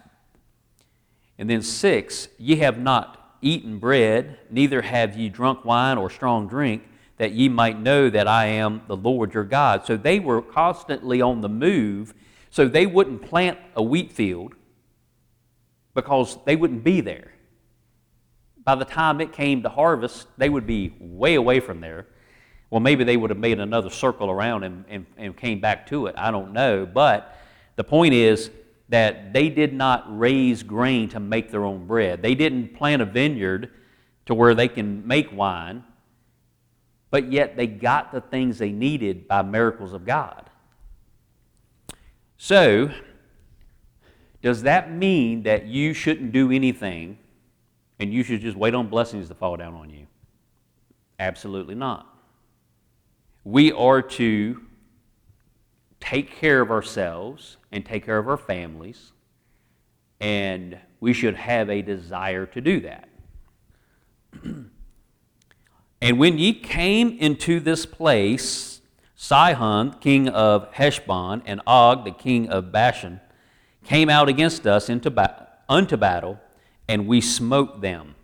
And 1.37 1.49
then 1.49 1.61
six, 1.61 2.29
ye 2.37 2.57
have 2.57 2.79
not 2.79 3.37
eaten 3.41 3.79
bread, 3.79 4.37
neither 4.49 4.81
have 4.81 5.17
ye 5.17 5.27
drunk 5.27 5.65
wine 5.65 5.97
or 5.97 6.09
strong 6.09 6.47
drink, 6.47 6.83
that 7.17 7.31
ye 7.31 7.49
might 7.49 7.79
know 7.79 8.09
that 8.09 8.27
I 8.27 8.45
am 8.45 8.81
the 8.87 8.95
Lord 8.95 9.33
your 9.33 9.43
God. 9.43 9.85
So 9.85 9.97
they 9.97 10.19
were 10.19 10.41
constantly 10.41 11.21
on 11.21 11.41
the 11.41 11.49
move, 11.49 12.13
so 12.51 12.67
they 12.67 12.85
wouldn't 12.85 13.23
plant 13.23 13.57
a 13.75 13.81
wheat 13.81 14.11
field 14.11 14.53
because 15.95 16.37
they 16.45 16.55
wouldn't 16.55 16.83
be 16.83 17.01
there 17.01 17.31
by 18.63 18.75
the 18.75 18.85
time 18.85 19.21
it 19.21 19.31
came 19.31 19.63
to 19.63 19.69
harvest, 19.69 20.27
they 20.37 20.49
would 20.49 20.67
be 20.67 20.93
way 20.99 21.35
away 21.35 21.59
from 21.59 21.81
there. 21.81 22.07
Well, 22.69 22.79
maybe 22.79 23.03
they 23.03 23.17
would 23.17 23.29
have 23.29 23.39
made 23.39 23.59
another 23.59 23.89
circle 23.89 24.29
around 24.29 24.63
and, 24.63 24.85
and, 24.87 25.05
and 25.17 25.35
came 25.35 25.59
back 25.59 25.87
to 25.87 26.05
it. 26.07 26.15
I 26.17 26.31
don't 26.31 26.53
know. 26.53 26.85
But 26.85 27.35
the 27.75 27.83
point 27.83 28.13
is 28.13 28.49
that 28.89 29.33
they 29.33 29.49
did 29.49 29.73
not 29.73 30.05
raise 30.07 30.63
grain 30.63 31.09
to 31.09 31.19
make 31.19 31.49
their 31.49 31.65
own 31.65 31.87
bread. 31.87 32.21
They 32.21 32.35
didn't 32.35 32.75
plant 32.75 33.01
a 33.01 33.05
vineyard 33.05 33.71
to 34.27 34.33
where 34.35 34.53
they 34.53 34.67
can 34.67 35.05
make 35.07 35.33
wine, 35.33 35.83
but 37.09 37.31
yet 37.31 37.57
they 37.57 37.67
got 37.67 38.11
the 38.11 38.21
things 38.21 38.57
they 38.57 38.71
needed 38.71 39.27
by 39.27 39.41
miracles 39.41 39.93
of 39.93 40.05
God. 40.05 40.49
So, 42.43 42.89
does 44.41 44.63
that 44.63 44.91
mean 44.91 45.43
that 45.43 45.67
you 45.67 45.93
shouldn't 45.93 46.31
do 46.31 46.51
anything 46.51 47.19
and 47.99 48.11
you 48.11 48.23
should 48.23 48.41
just 48.41 48.57
wait 48.57 48.73
on 48.73 48.87
blessings 48.87 49.27
to 49.27 49.35
fall 49.35 49.57
down 49.57 49.75
on 49.75 49.91
you. 49.91 50.07
Absolutely 51.19 51.75
not. 51.75 52.07
We 53.43 53.71
are 53.73 54.01
to 54.01 54.59
take 55.99 56.35
care 56.35 56.61
of 56.61 56.71
ourselves 56.71 57.57
and 57.71 57.85
take 57.85 58.03
care 58.03 58.17
of 58.17 58.27
our 58.27 58.37
families, 58.37 59.11
and 60.19 60.79
we 60.99 61.13
should 61.13 61.35
have 61.35 61.69
a 61.69 61.83
desire 61.83 62.47
to 62.47 62.59
do 62.59 62.79
that. 62.79 63.07
and 66.01 66.17
when 66.17 66.39
ye 66.39 66.53
came 66.55 67.19
into 67.19 67.59
this 67.59 67.85
place, 67.85 68.80
Sihon, 69.21 69.91
king 69.99 70.29
of 70.29 70.73
Heshbon, 70.73 71.43
and 71.45 71.61
Og, 71.67 72.05
the 72.05 72.11
king 72.11 72.49
of 72.49 72.71
Bashan, 72.71 73.21
came 73.83 74.09
out 74.09 74.27
against 74.27 74.65
us 74.65 74.89
into 74.89 75.11
ba- 75.11 75.47
unto 75.69 75.95
battle 75.95 76.39
and 76.89 77.05
we 77.05 77.21
smote 77.21 77.81
them. 77.81 78.15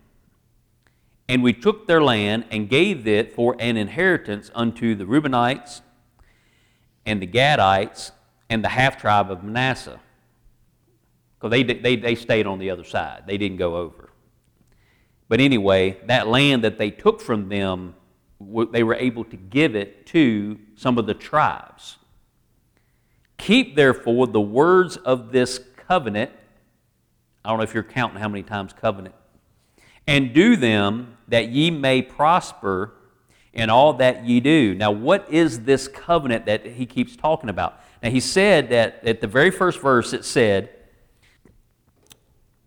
And 1.28 1.40
we 1.40 1.52
took 1.52 1.86
their 1.86 2.02
land 2.02 2.46
and 2.50 2.68
gave 2.68 3.06
it 3.06 3.32
for 3.32 3.54
an 3.60 3.76
inheritance 3.76 4.50
unto 4.56 4.96
the 4.96 5.04
Reubenites 5.04 5.82
and 7.06 7.22
the 7.22 7.28
Gadites 7.28 8.10
and 8.50 8.64
the 8.64 8.70
half 8.70 9.00
tribe 9.00 9.30
of 9.30 9.44
Manasseh. 9.44 10.00
Because 11.38 11.52
they, 11.52 11.62
they, 11.62 11.94
they 11.94 12.16
stayed 12.16 12.48
on 12.48 12.58
the 12.58 12.70
other 12.70 12.82
side, 12.82 13.22
they 13.24 13.38
didn't 13.38 13.58
go 13.58 13.76
over. 13.76 14.10
But 15.28 15.38
anyway, 15.38 15.98
that 16.06 16.26
land 16.26 16.64
that 16.64 16.76
they 16.76 16.90
took 16.90 17.20
from 17.20 17.48
them, 17.48 17.94
they 18.40 18.82
were 18.82 18.94
able 18.94 19.24
to 19.24 19.36
give 19.36 19.74
it 19.74 20.06
to 20.06 20.58
some 20.76 20.98
of 20.98 21.06
the 21.06 21.14
tribes. 21.14 21.96
Keep 23.36 23.76
therefore 23.76 24.26
the 24.26 24.40
words 24.40 24.96
of 24.96 25.32
this 25.32 25.60
covenant 25.88 26.30
I 27.48 27.50
don't 27.50 27.58
know 27.58 27.64
if 27.64 27.72
you're 27.72 27.82
counting 27.82 28.20
how 28.20 28.28
many 28.28 28.42
times 28.42 28.74
covenant. 28.74 29.14
And 30.06 30.34
do 30.34 30.54
them 30.54 31.16
that 31.28 31.48
ye 31.48 31.70
may 31.70 32.02
prosper 32.02 32.92
in 33.54 33.70
all 33.70 33.94
that 33.94 34.26
ye 34.26 34.40
do. 34.40 34.74
Now, 34.74 34.90
what 34.90 35.26
is 35.32 35.60
this 35.60 35.88
covenant 35.88 36.44
that 36.44 36.66
he 36.66 36.84
keeps 36.84 37.16
talking 37.16 37.48
about? 37.48 37.80
Now, 38.02 38.10
he 38.10 38.20
said 38.20 38.68
that 38.68 39.02
at 39.02 39.22
the 39.22 39.26
very 39.26 39.50
first 39.50 39.80
verse, 39.80 40.12
it 40.12 40.26
said 40.26 40.68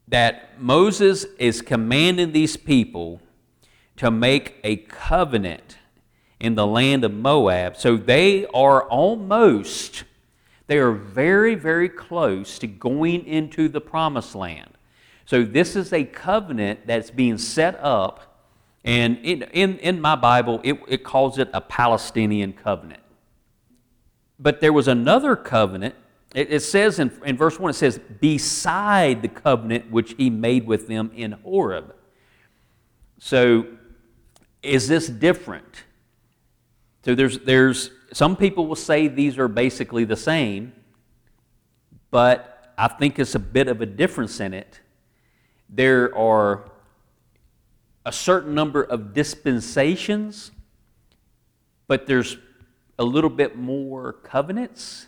that 0.08 0.60
Moses 0.60 1.26
is 1.38 1.62
commanding 1.62 2.32
these 2.32 2.58
people 2.58 3.22
to 4.02 4.10
make 4.10 4.56
a 4.64 4.78
covenant 4.78 5.78
in 6.40 6.56
the 6.56 6.66
land 6.66 7.04
of 7.04 7.14
Moab. 7.14 7.78
So 7.78 7.98
they 7.98 8.48
are 8.48 8.84
almost 8.84 10.06
they 10.72 10.78
are 10.78 10.94
very, 10.94 11.54
very 11.54 11.90
close 11.90 12.58
to 12.60 12.66
going 12.68 13.26
into 13.26 13.68
the 13.68 13.82
promised 13.82 14.36
land. 14.36 14.72
So, 15.26 15.44
this 15.44 15.76
is 15.76 15.92
a 15.92 16.06
covenant 16.06 16.88
that's 16.88 17.12
being 17.12 17.38
set 17.38 17.78
up, 17.82 18.40
and 18.86 19.18
in, 19.18 19.42
in, 19.52 19.78
in 19.80 20.00
my 20.00 20.16
Bible, 20.16 20.62
it, 20.64 20.82
it 20.88 21.04
calls 21.04 21.38
it 21.40 21.50
a 21.54 21.60
Palestinian 21.60 22.54
covenant. 22.54 23.02
But 24.40 24.62
there 24.62 24.72
was 24.72 24.88
another 24.88 25.36
covenant. 25.36 25.94
It, 26.34 26.54
it 26.54 26.62
says 26.62 27.00
in, 27.00 27.12
in 27.26 27.36
verse 27.36 27.60
1, 27.60 27.72
it 27.72 27.74
says, 27.74 28.00
beside 28.22 29.22
the 29.22 29.28
covenant 29.28 29.92
which 29.92 30.14
he 30.14 30.30
made 30.30 30.66
with 30.66 30.88
them 30.88 31.12
in 31.14 31.34
Horeb. 31.34 31.94
So, 33.20 33.66
is 34.62 34.88
this 34.88 35.08
different? 35.08 35.84
So, 37.04 37.16
there's, 37.16 37.40
there's 37.40 37.92
some 38.14 38.36
people 38.36 38.68
will 38.68 38.76
say 38.76 39.08
these 39.08 39.38
are 39.38 39.48
basically 39.48 40.04
the 40.04 40.16
same, 40.16 40.74
but 42.12 42.74
I 42.78 42.88
think 42.88 43.20
it's 43.20 43.36
a 43.36 43.40
bit 43.40 43.68
of 43.68 43.82
a 43.82 43.86
difference 43.86 44.40
in 44.40 44.54
it. 44.54 44.80
There 45.70 46.16
are 46.18 46.70
a 48.06 48.12
certain 48.12 48.54
number 48.54 48.82
of 48.82 49.14
dispensations, 49.14 50.52
but 51.88 52.08
there's 52.08 52.38
a 53.00 53.04
little 53.04 53.30
bit 53.30 53.58
more 53.58 54.14
covenants. 54.14 55.08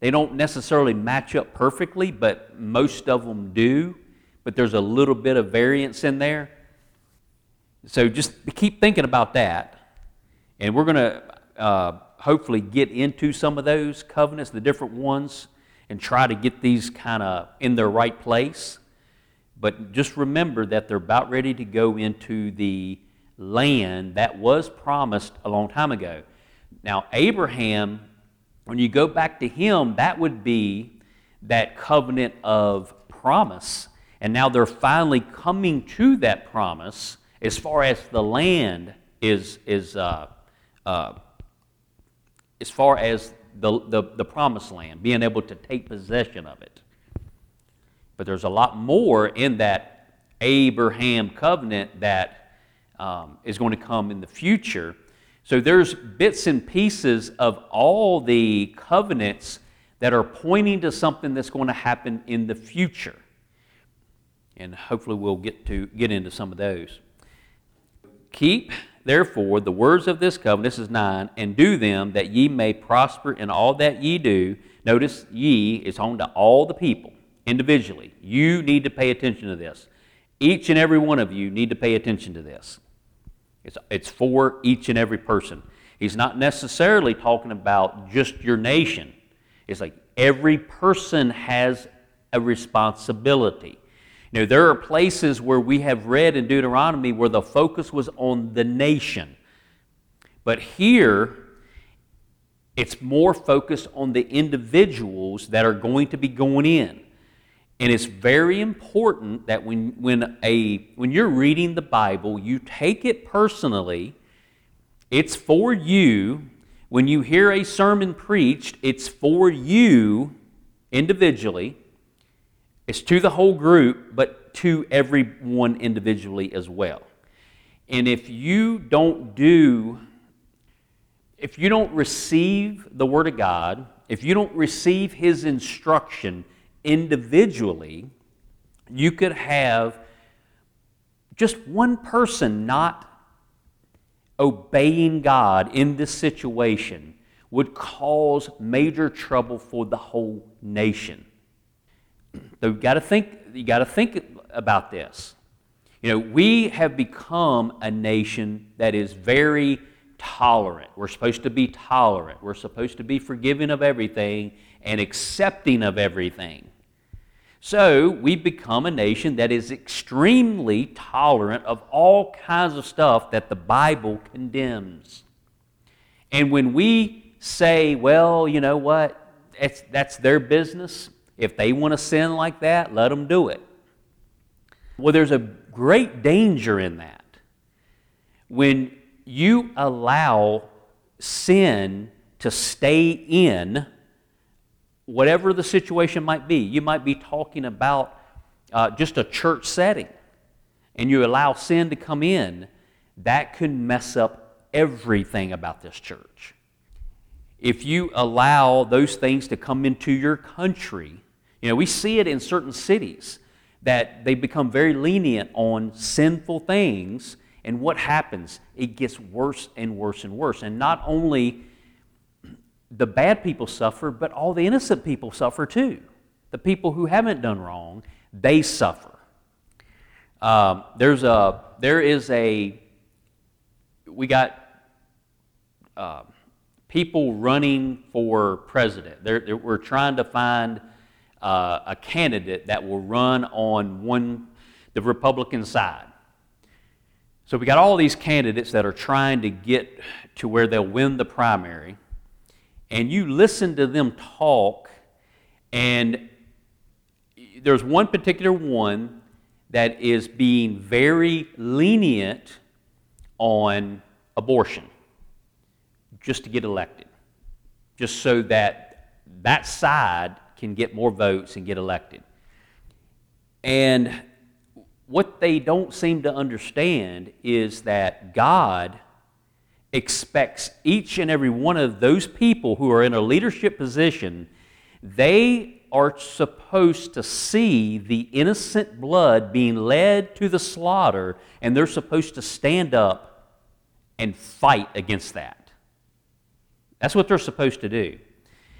They 0.00 0.10
don't 0.10 0.34
necessarily 0.34 0.94
match 0.94 1.36
up 1.36 1.54
perfectly, 1.54 2.10
but 2.10 2.58
most 2.58 3.08
of 3.08 3.24
them 3.24 3.52
do. 3.52 3.96
But 4.44 4.56
there's 4.56 4.74
a 4.74 4.80
little 4.80 5.14
bit 5.14 5.36
of 5.36 5.52
variance 5.52 6.02
in 6.02 6.18
there. 6.18 6.50
So 7.86 8.08
just 8.08 8.32
keep 8.54 8.80
thinking 8.80 9.04
about 9.04 9.34
that. 9.34 9.78
And 10.60 10.74
we're 10.74 10.84
going 10.84 10.96
to 10.96 11.22
uh, 11.56 11.98
hopefully 12.18 12.60
get 12.60 12.90
into 12.90 13.32
some 13.32 13.58
of 13.58 13.64
those 13.64 14.02
covenants, 14.02 14.50
the 14.50 14.60
different 14.60 14.94
ones, 14.94 15.48
and 15.88 16.00
try 16.00 16.26
to 16.26 16.34
get 16.34 16.62
these 16.62 16.88
kind 16.88 17.22
of 17.22 17.48
in 17.58 17.74
their 17.74 17.90
right 17.90 18.18
place. 18.18 18.78
But 19.58 19.92
just 19.92 20.16
remember 20.16 20.64
that 20.66 20.88
they're 20.88 20.96
about 20.96 21.30
ready 21.30 21.54
to 21.54 21.64
go 21.64 21.96
into 21.96 22.52
the 22.52 22.98
land 23.36 24.14
that 24.14 24.38
was 24.38 24.68
promised 24.68 25.32
a 25.44 25.48
long 25.48 25.68
time 25.68 25.90
ago. 25.92 26.22
Now, 26.84 27.06
Abraham, 27.12 28.00
when 28.64 28.78
you 28.78 28.88
go 28.88 29.06
back 29.06 29.40
to 29.40 29.48
him, 29.48 29.96
that 29.96 30.18
would 30.18 30.44
be 30.44 31.00
that 31.42 31.76
covenant 31.76 32.34
of 32.44 32.94
promise, 33.08 33.88
and 34.20 34.32
now 34.32 34.48
they're 34.48 34.66
finally 34.66 35.20
coming 35.20 35.84
to 35.86 36.16
that 36.18 36.50
promise 36.50 37.16
as 37.42 37.58
far 37.58 37.82
as 37.82 38.00
the 38.10 38.22
land 38.22 38.94
is, 39.20 39.58
is 39.66 39.96
uh, 39.96 40.28
uh, 40.86 41.14
as 42.60 42.70
far 42.70 42.96
as 42.96 43.34
the, 43.58 43.80
the, 43.88 44.02
the 44.16 44.24
promised 44.24 44.70
land, 44.70 45.02
being 45.02 45.22
able 45.22 45.42
to 45.42 45.54
take 45.54 45.86
possession 45.86 46.46
of 46.46 46.62
it. 46.62 46.80
But 48.16 48.26
there's 48.26 48.44
a 48.44 48.48
lot 48.48 48.76
more 48.76 49.26
in 49.26 49.58
that 49.58 50.14
Abraham 50.40 51.30
covenant 51.30 52.00
that 52.00 52.52
um, 52.98 53.38
is 53.44 53.58
going 53.58 53.72
to 53.72 53.84
come 53.84 54.10
in 54.12 54.20
the 54.20 54.26
future. 54.26 54.94
So 55.44 55.60
there's 55.60 55.94
bits 55.94 56.46
and 56.46 56.64
pieces 56.64 57.30
of 57.30 57.58
all 57.70 58.20
the 58.20 58.72
covenants 58.76 59.58
that 59.98 60.12
are 60.12 60.24
pointing 60.24 60.80
to 60.82 60.92
something 60.92 61.34
that's 61.34 61.50
going 61.50 61.66
to 61.66 61.72
happen 61.72 62.22
in 62.28 62.46
the 62.46 62.54
future. 62.54 63.16
And 64.56 64.74
hopefully 64.74 65.16
we'll 65.16 65.36
get 65.36 65.66
to 65.66 65.86
get 65.86 66.12
into 66.12 66.30
some 66.30 66.52
of 66.52 66.58
those. 66.58 67.00
Keep 68.32 68.72
therefore 69.04 69.60
the 69.60 69.72
words 69.72 70.08
of 70.08 70.20
this 70.20 70.38
covenant, 70.38 70.64
this 70.64 70.78
is 70.78 70.90
9, 70.90 71.30
and 71.36 71.56
do 71.56 71.76
them 71.76 72.12
that 72.12 72.30
ye 72.30 72.48
may 72.48 72.72
prosper 72.72 73.32
in 73.32 73.50
all 73.50 73.74
that 73.74 74.02
ye 74.02 74.18
do. 74.18 74.56
Notice 74.84 75.26
ye 75.30 75.76
is 75.76 75.96
home 75.96 76.18
to 76.18 76.26
all 76.30 76.66
the 76.66 76.74
people 76.74 77.12
individually. 77.46 78.14
You 78.20 78.62
need 78.62 78.84
to 78.84 78.90
pay 78.90 79.10
attention 79.10 79.48
to 79.48 79.56
this. 79.56 79.86
Each 80.40 80.68
and 80.70 80.78
every 80.78 80.98
one 80.98 81.18
of 81.18 81.32
you 81.32 81.50
need 81.50 81.70
to 81.70 81.76
pay 81.76 81.94
attention 81.94 82.34
to 82.34 82.42
this. 82.42 82.80
It's, 83.64 83.78
it's 83.90 84.08
for 84.08 84.58
each 84.62 84.88
and 84.88 84.98
every 84.98 85.18
person. 85.18 85.62
He's 85.98 86.16
not 86.16 86.36
necessarily 86.36 87.14
talking 87.14 87.52
about 87.52 88.10
just 88.10 88.40
your 88.40 88.56
nation. 88.56 89.12
It's 89.68 89.80
like 89.80 89.94
every 90.16 90.58
person 90.58 91.30
has 91.30 91.86
a 92.32 92.40
responsibility. 92.40 93.78
Know, 94.32 94.46
there 94.46 94.68
are 94.70 94.74
places 94.74 95.40
where 95.42 95.60
we 95.60 95.80
have 95.80 96.06
read 96.06 96.36
in 96.36 96.46
Deuteronomy 96.46 97.12
where 97.12 97.28
the 97.28 97.42
focus 97.42 97.92
was 97.92 98.08
on 98.16 98.54
the 98.54 98.64
nation. 98.64 99.36
But 100.42 100.58
here, 100.58 101.36
it's 102.74 103.02
more 103.02 103.34
focused 103.34 103.88
on 103.94 104.14
the 104.14 104.26
individuals 104.28 105.48
that 105.48 105.66
are 105.66 105.74
going 105.74 106.08
to 106.08 106.16
be 106.16 106.28
going 106.28 106.64
in. 106.64 107.00
And 107.78 107.92
it's 107.92 108.06
very 108.06 108.60
important 108.60 109.46
that 109.48 109.64
when, 109.64 109.88
when, 110.00 110.38
a, 110.42 110.78
when 110.94 111.10
you're 111.12 111.28
reading 111.28 111.74
the 111.74 111.82
Bible, 111.82 112.38
you 112.38 112.58
take 112.58 113.04
it 113.04 113.26
personally. 113.26 114.14
It's 115.10 115.36
for 115.36 115.74
you. 115.74 116.48
When 116.88 117.06
you 117.06 117.20
hear 117.20 117.50
a 117.50 117.64
sermon 117.64 118.14
preached, 118.14 118.78
it's 118.82 119.08
for 119.08 119.50
you 119.50 120.34
individually. 120.90 121.76
It's 122.86 123.02
to 123.02 123.20
the 123.20 123.30
whole 123.30 123.54
group, 123.54 124.14
but 124.14 124.54
to 124.54 124.86
everyone 124.90 125.80
individually 125.80 126.52
as 126.52 126.68
well. 126.68 127.02
And 127.88 128.08
if 128.08 128.28
you 128.28 128.78
don't 128.78 129.34
do, 129.34 130.00
if 131.38 131.58
you 131.58 131.68
don't 131.68 131.92
receive 131.92 132.88
the 132.90 133.06
Word 133.06 133.28
of 133.28 133.36
God, 133.36 133.86
if 134.08 134.24
you 134.24 134.34
don't 134.34 134.52
receive 134.54 135.12
His 135.12 135.44
instruction, 135.44 136.44
individually, 136.84 138.10
you 138.90 139.12
could 139.12 139.32
have 139.32 139.98
just 141.36 141.56
one 141.66 141.96
person 141.96 142.66
not 142.66 143.08
obeying 144.38 145.22
God 145.22 145.74
in 145.74 145.96
this 145.96 146.10
situation 146.10 147.14
would 147.50 147.74
cause 147.74 148.50
major 148.58 149.08
trouble 149.08 149.58
for 149.58 149.86
the 149.86 149.96
whole 149.96 150.46
nation. 150.60 151.24
So 152.62 152.68
you 152.68 152.74
got 152.74 152.94
to 152.94 153.00
think. 153.00 153.28
You 153.52 153.64
got 153.64 153.80
to 153.80 153.84
think 153.84 154.24
about 154.50 154.92
this. 154.92 155.34
You 156.00 156.10
know, 156.10 156.18
we 156.18 156.68
have 156.68 156.96
become 156.96 157.76
a 157.82 157.90
nation 157.90 158.68
that 158.78 158.94
is 158.94 159.12
very 159.14 159.80
tolerant. 160.16 160.90
We're 160.94 161.08
supposed 161.08 161.42
to 161.42 161.50
be 161.50 161.66
tolerant. 161.66 162.40
We're 162.40 162.54
supposed 162.54 162.98
to 162.98 163.04
be 163.04 163.18
forgiving 163.18 163.68
of 163.70 163.82
everything 163.82 164.52
and 164.80 165.00
accepting 165.00 165.82
of 165.82 165.98
everything. 165.98 166.68
So 167.60 168.10
we 168.10 168.36
become 168.36 168.86
a 168.86 168.92
nation 168.92 169.36
that 169.36 169.50
is 169.50 169.72
extremely 169.72 170.86
tolerant 170.86 171.64
of 171.64 171.82
all 171.90 172.32
kinds 172.46 172.76
of 172.76 172.86
stuff 172.86 173.32
that 173.32 173.48
the 173.48 173.56
Bible 173.56 174.20
condemns. 174.32 175.24
And 176.30 176.52
when 176.52 176.72
we 176.72 177.34
say, 177.40 177.96
well, 177.96 178.46
you 178.46 178.60
know 178.60 178.76
what, 178.76 179.18
it's, 179.58 179.82
that's 179.90 180.16
their 180.16 180.38
business, 180.38 181.10
if 181.36 181.56
they 181.56 181.72
want 181.72 181.92
to 181.92 181.98
sin 181.98 182.34
like 182.34 182.60
that, 182.60 182.94
let 182.94 183.08
them 183.08 183.26
do 183.26 183.48
it. 183.48 183.60
Well, 184.98 185.12
there's 185.12 185.30
a 185.30 185.38
great 185.38 186.22
danger 186.22 186.78
in 186.78 186.98
that. 186.98 187.24
When 188.48 188.96
you 189.24 189.70
allow 189.76 190.64
sin 191.18 192.10
to 192.40 192.50
stay 192.50 193.10
in, 193.10 193.86
whatever 195.06 195.52
the 195.52 195.62
situation 195.62 196.24
might 196.24 196.48
be. 196.48 196.56
You 196.56 196.80
might 196.80 197.04
be 197.04 197.14
talking 197.14 197.64
about 197.64 198.18
uh, 198.72 198.90
just 198.90 199.18
a 199.18 199.24
church 199.24 199.66
setting, 199.66 200.08
and 200.96 201.08
you 201.08 201.24
allow 201.24 201.52
sin 201.52 201.90
to 201.90 201.96
come 201.96 202.22
in, 202.22 202.66
that 203.18 203.54
can 203.54 203.86
mess 203.86 204.16
up 204.16 204.66
everything 204.72 205.52
about 205.52 205.82
this 205.82 205.98
church. 206.00 206.54
If 207.62 207.84
you 207.84 208.10
allow 208.12 208.82
those 208.82 209.14
things 209.14 209.46
to 209.48 209.56
come 209.56 209.84
into 209.84 210.10
your 210.10 210.36
country, 210.36 211.22
you 211.62 211.68
know, 211.68 211.76
we 211.76 211.86
see 211.86 212.18
it 212.18 212.26
in 212.26 212.40
certain 212.40 212.72
cities 212.72 213.38
that 213.82 214.24
they 214.24 214.34
become 214.34 214.68
very 214.68 214.92
lenient 214.92 215.48
on 215.54 215.94
sinful 215.94 216.58
things, 216.60 217.36
and 217.62 217.80
what 217.80 217.98
happens? 217.98 218.58
It 218.76 218.96
gets 218.96 219.20
worse 219.20 219.68
and 219.76 219.96
worse 219.96 220.24
and 220.24 220.36
worse. 220.36 220.64
And 220.64 220.76
not 220.76 221.04
only 221.06 221.62
the 222.90 223.06
bad 223.06 223.44
people 223.44 223.68
suffer, 223.68 224.10
but 224.10 224.32
all 224.32 224.54
the 224.54 224.66
innocent 224.66 225.04
people 225.04 225.30
suffer 225.30 225.64
too. 225.64 226.02
The 226.50 226.58
people 226.58 226.92
who 226.92 227.06
haven't 227.06 227.42
done 227.42 227.60
wrong, 227.60 228.02
they 228.32 228.62
suffer. 228.62 229.18
Um, 230.40 230.82
there's 230.96 231.22
a, 231.22 231.62
there 231.78 232.00
is 232.00 232.28
a, 232.30 232.80
we 234.06 234.26
got 234.26 234.58
uh, 235.96 236.22
people 236.92 237.32
running 237.32 238.04
for 238.12 238.58
president. 238.58 239.24
They're, 239.24 239.40
they're, 239.40 239.56
we're 239.56 239.78
trying 239.78 240.16
to 240.16 240.24
find 240.24 240.78
uh, 241.40 241.78
a 241.86 241.96
candidate 241.96 242.66
that 242.66 242.86
will 242.86 243.00
run 243.00 243.46
on 243.46 244.02
one, 244.02 244.48
the 244.92 245.00
Republican 245.00 245.64
side. 245.64 246.04
So 247.46 247.56
we 247.56 247.64
got 247.64 247.78
all 247.78 247.96
these 247.96 248.14
candidates 248.14 248.72
that 248.72 248.84
are 248.84 248.92
trying 248.92 249.40
to 249.40 249.48
get 249.48 250.00
to 250.34 250.48
where 250.48 250.66
they'll 250.66 250.86
win 250.86 251.16
the 251.16 251.24
primary 251.24 251.96
and 252.90 253.10
you 253.10 253.26
listen 253.26 253.74
to 253.76 253.86
them 253.86 254.14
talk, 254.36 254.90
and 255.72 256.28
there's 257.62 257.82
one 257.82 258.06
particular 258.06 258.52
one 258.52 259.22
that 259.70 259.98
is 260.02 260.28
being 260.28 260.78
very 260.78 261.48
lenient 261.56 262.58
on 263.38 264.02
abortion 264.36 264.84
just 266.22 266.44
to 266.44 266.50
get 266.50 266.64
elected, 266.64 267.06
just 267.96 268.22
so 268.22 268.42
that 268.42 269.12
that 269.42 269.66
side 269.66 270.36
can 270.56 270.74
get 270.74 270.94
more 270.94 271.10
votes 271.10 271.56
and 271.56 271.66
get 271.66 271.76
elected. 271.76 272.22
And 273.64 274.22
what 275.06 275.40
they 275.40 275.58
don't 275.58 275.92
seem 275.92 276.22
to 276.22 276.32
understand 276.32 277.32
is 277.42 277.82
that 277.82 278.34
God 278.34 278.98
expects 279.92 280.70
each 280.84 281.18
and 281.18 281.30
every 281.30 281.50
one 281.50 281.76
of 281.76 282.00
those 282.00 282.26
people 282.26 282.76
who 282.76 282.90
are 282.90 283.02
in 283.02 283.12
a 283.12 283.20
leadership 283.20 283.76
position, 283.76 284.48
they 285.02 285.82
are 285.92 286.18
supposed 286.18 287.12
to 287.12 287.22
see 287.22 287.98
the 287.98 288.20
innocent 288.32 289.00
blood 289.00 289.52
being 289.52 289.76
led 289.76 290.34
to 290.36 290.48
the 290.48 290.58
slaughter, 290.58 291.36
and 291.60 291.76
they're 291.76 291.86
supposed 291.86 292.34
to 292.34 292.42
stand 292.42 292.94
up 292.94 293.58
and 294.18 294.34
fight 294.34 294.88
against 294.94 295.34
that. 295.34 295.61
That's 297.02 297.16
what 297.16 297.26
they're 297.26 297.36
supposed 297.36 297.80
to 297.80 297.88
do. 297.88 298.18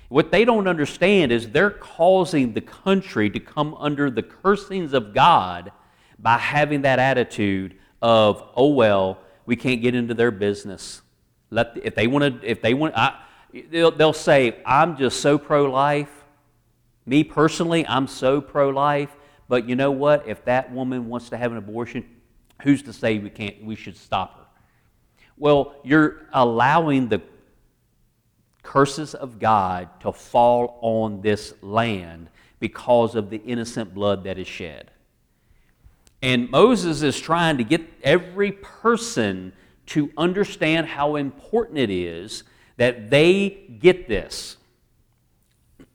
What 0.08 0.30
they 0.30 0.44
don't 0.44 0.68
understand 0.68 1.32
is 1.32 1.50
they're 1.50 1.70
causing 1.70 2.52
the 2.52 2.60
country 2.60 3.28
to 3.30 3.40
come 3.40 3.74
under 3.74 4.10
the 4.10 4.22
cursings 4.22 4.92
of 4.92 5.12
God 5.12 5.72
by 6.20 6.38
having 6.38 6.82
that 6.82 7.00
attitude 7.00 7.76
of, 8.00 8.48
oh, 8.54 8.68
well, 8.68 9.18
we 9.44 9.56
can't 9.56 9.82
get 9.82 9.96
into 9.96 10.14
their 10.14 10.30
business. 10.30 11.02
Let 11.50 11.76
if 11.82 11.96
they 11.96 12.06
want 12.06 12.42
to, 12.42 12.48
if 12.48 12.62
they 12.62 12.74
want, 12.74 12.96
I, 12.96 13.18
they'll, 13.70 13.90
they'll 13.90 14.12
say, 14.12 14.56
"I'm 14.64 14.96
just 14.96 15.20
so 15.20 15.36
pro-life." 15.36 16.10
Me 17.04 17.24
personally, 17.24 17.84
I'm 17.86 18.06
so 18.06 18.40
pro-life. 18.40 19.10
But 19.48 19.68
you 19.68 19.74
know 19.74 19.90
what? 19.90 20.28
If 20.28 20.44
that 20.44 20.72
woman 20.72 21.08
wants 21.08 21.28
to 21.30 21.36
have 21.36 21.50
an 21.50 21.58
abortion, 21.58 22.06
who's 22.62 22.82
to 22.84 22.92
say 22.92 23.18
we 23.18 23.28
can't? 23.28 23.62
We 23.64 23.74
should 23.74 23.96
stop 23.96 24.38
her. 24.38 24.46
Well, 25.36 25.74
you're 25.82 26.28
allowing 26.32 27.08
the 27.08 27.20
curses 28.62 29.14
of 29.14 29.38
God 29.38 29.88
to 30.00 30.12
fall 30.12 30.78
on 30.80 31.20
this 31.20 31.54
land 31.62 32.28
because 32.60 33.14
of 33.14 33.30
the 33.30 33.38
innocent 33.38 33.92
blood 33.94 34.24
that 34.24 34.38
is 34.38 34.46
shed. 34.46 34.90
And 36.22 36.50
Moses 36.50 37.02
is 37.02 37.20
trying 37.20 37.58
to 37.58 37.64
get 37.64 37.82
every 38.04 38.52
person 38.52 39.52
to 39.86 40.10
understand 40.16 40.86
how 40.86 41.16
important 41.16 41.78
it 41.78 41.90
is 41.90 42.44
that 42.76 43.10
they 43.10 43.66
get 43.80 44.08
this. 44.08 44.56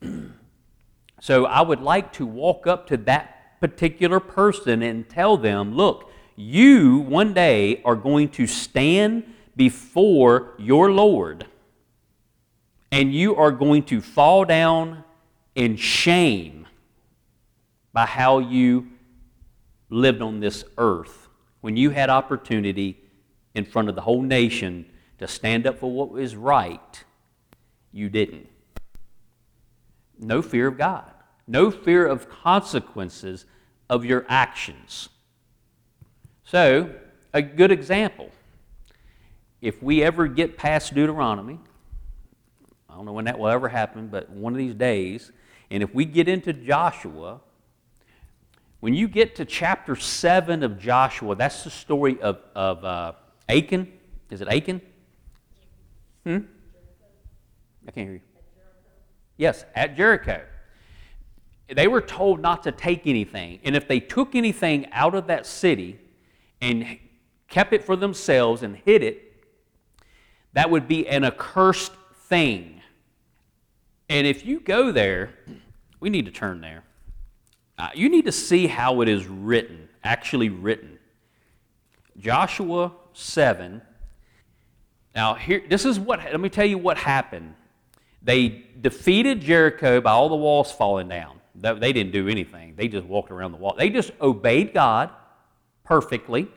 so 1.21 1.45
I 1.45 1.61
would 1.61 1.81
like 1.81 2.11
to 2.13 2.25
walk 2.25 2.67
up 2.67 2.87
to 2.87 2.97
that 2.97 3.59
particular 3.61 4.19
person 4.19 4.81
and 4.81 5.07
tell 5.07 5.37
them, 5.37 5.73
look, 5.73 6.11
you 6.35 6.97
one 6.99 7.33
day 7.33 7.81
are 7.83 7.95
going 7.95 8.29
to 8.29 8.45
stand 8.45 9.23
before 9.55 10.53
your 10.59 10.91
Lord 10.91 11.45
and 12.91 13.13
you 13.13 13.35
are 13.35 13.51
going 13.51 13.83
to 13.83 14.01
fall 14.01 14.45
down 14.45 15.03
in 15.55 15.75
shame 15.75 16.67
by 17.93 18.05
how 18.05 18.39
you 18.39 18.87
lived 19.89 20.21
on 20.21 20.39
this 20.39 20.63
earth 20.77 21.27
when 21.61 21.75
you 21.75 21.89
had 21.89 22.09
opportunity 22.09 22.97
in 23.55 23.65
front 23.65 23.89
of 23.89 23.95
the 23.95 24.01
whole 24.01 24.21
nation 24.21 24.85
to 25.17 25.27
stand 25.27 25.65
up 25.65 25.79
for 25.79 25.91
what 25.91 26.11
was 26.11 26.35
right, 26.35 27.03
you 27.91 28.09
didn't. 28.09 28.47
No 30.19 30.41
fear 30.41 30.67
of 30.67 30.77
God, 30.77 31.11
no 31.47 31.71
fear 31.71 32.05
of 32.05 32.29
consequences 32.29 33.45
of 33.89 34.05
your 34.05 34.25
actions. 34.29 35.09
So, 36.43 36.91
a 37.33 37.41
good 37.41 37.71
example 37.71 38.31
if 39.61 39.81
we 39.81 40.03
ever 40.03 40.27
get 40.27 40.55
past 40.57 40.93
Deuteronomy, 40.93 41.59
I 42.89 42.95
don't 42.95 43.05
know 43.05 43.13
when 43.13 43.25
that 43.25 43.37
will 43.37 43.49
ever 43.49 43.67
happen, 43.67 44.07
but 44.07 44.29
one 44.29 44.53
of 44.53 44.57
these 44.57 44.73
days, 44.73 45.31
and 45.69 45.83
if 45.83 45.93
we 45.93 46.05
get 46.05 46.27
into 46.27 46.53
Joshua, 46.53 47.41
when 48.79 48.93
you 48.93 49.07
get 49.07 49.35
to 49.35 49.45
chapter 49.45 49.95
7 49.95 50.63
of 50.63 50.79
Joshua, 50.79 51.35
that's 51.35 51.63
the 51.63 51.69
story 51.69 52.19
of, 52.21 52.39
of 52.55 52.85
uh, 52.85 53.13
Achan. 53.49 53.91
Is 54.29 54.41
it 54.41 54.47
Achan? 54.47 54.81
Hmm? 56.23 56.37
I 57.87 57.91
can't 57.91 58.07
hear 58.07 58.13
you. 58.13 58.21
Yes, 59.37 59.65
at 59.75 59.95
Jericho. 59.95 60.43
They 61.69 61.87
were 61.87 62.01
told 62.01 62.39
not 62.39 62.63
to 62.63 62.71
take 62.71 63.07
anything. 63.07 63.59
And 63.63 63.75
if 63.75 63.87
they 63.87 63.99
took 63.99 64.35
anything 64.35 64.87
out 64.91 65.15
of 65.15 65.27
that 65.27 65.45
city 65.45 65.99
and 66.61 66.97
kept 67.47 67.73
it 67.73 67.83
for 67.83 67.95
themselves 67.95 68.63
and 68.63 68.75
hid 68.75 69.03
it, 69.03 69.43
that 70.53 70.69
would 70.69 70.87
be 70.87 71.07
an 71.07 71.23
accursed 71.23 71.91
thing. 72.27 72.76
And 74.09 74.25
if 74.25 74.45
you 74.45 74.59
go 74.59 74.91
there, 74.91 75.31
we 75.99 76.09
need 76.09 76.25
to 76.25 76.31
turn 76.31 76.61
there. 76.61 76.83
Uh, 77.77 77.89
you 77.93 78.09
need 78.09 78.25
to 78.25 78.31
see 78.31 78.67
how 78.67 79.01
it 79.01 79.09
is 79.09 79.27
written, 79.27 79.89
actually 80.03 80.49
written. 80.49 80.97
Joshua 82.17 82.91
7. 83.13 83.81
Now, 85.15 85.35
here, 85.35 85.63
this 85.69 85.85
is 85.85 85.99
what, 85.99 86.19
let 86.19 86.39
me 86.39 86.49
tell 86.49 86.65
you 86.65 86.77
what 86.77 86.97
happened. 86.97 87.53
They 88.21 88.65
defeated 88.79 89.41
Jericho 89.41 90.01
by 90.01 90.11
all 90.11 90.29
the 90.29 90.35
walls 90.35 90.71
falling 90.71 91.09
down. 91.09 91.39
They 91.55 91.91
didn't 91.91 92.11
do 92.11 92.27
anything, 92.27 92.75
they 92.75 92.87
just 92.87 93.05
walked 93.05 93.31
around 93.31 93.51
the 93.51 93.57
wall. 93.57 93.75
They 93.77 93.89
just 93.89 94.11
obeyed 94.21 94.73
God 94.73 95.09
perfectly, 95.83 96.47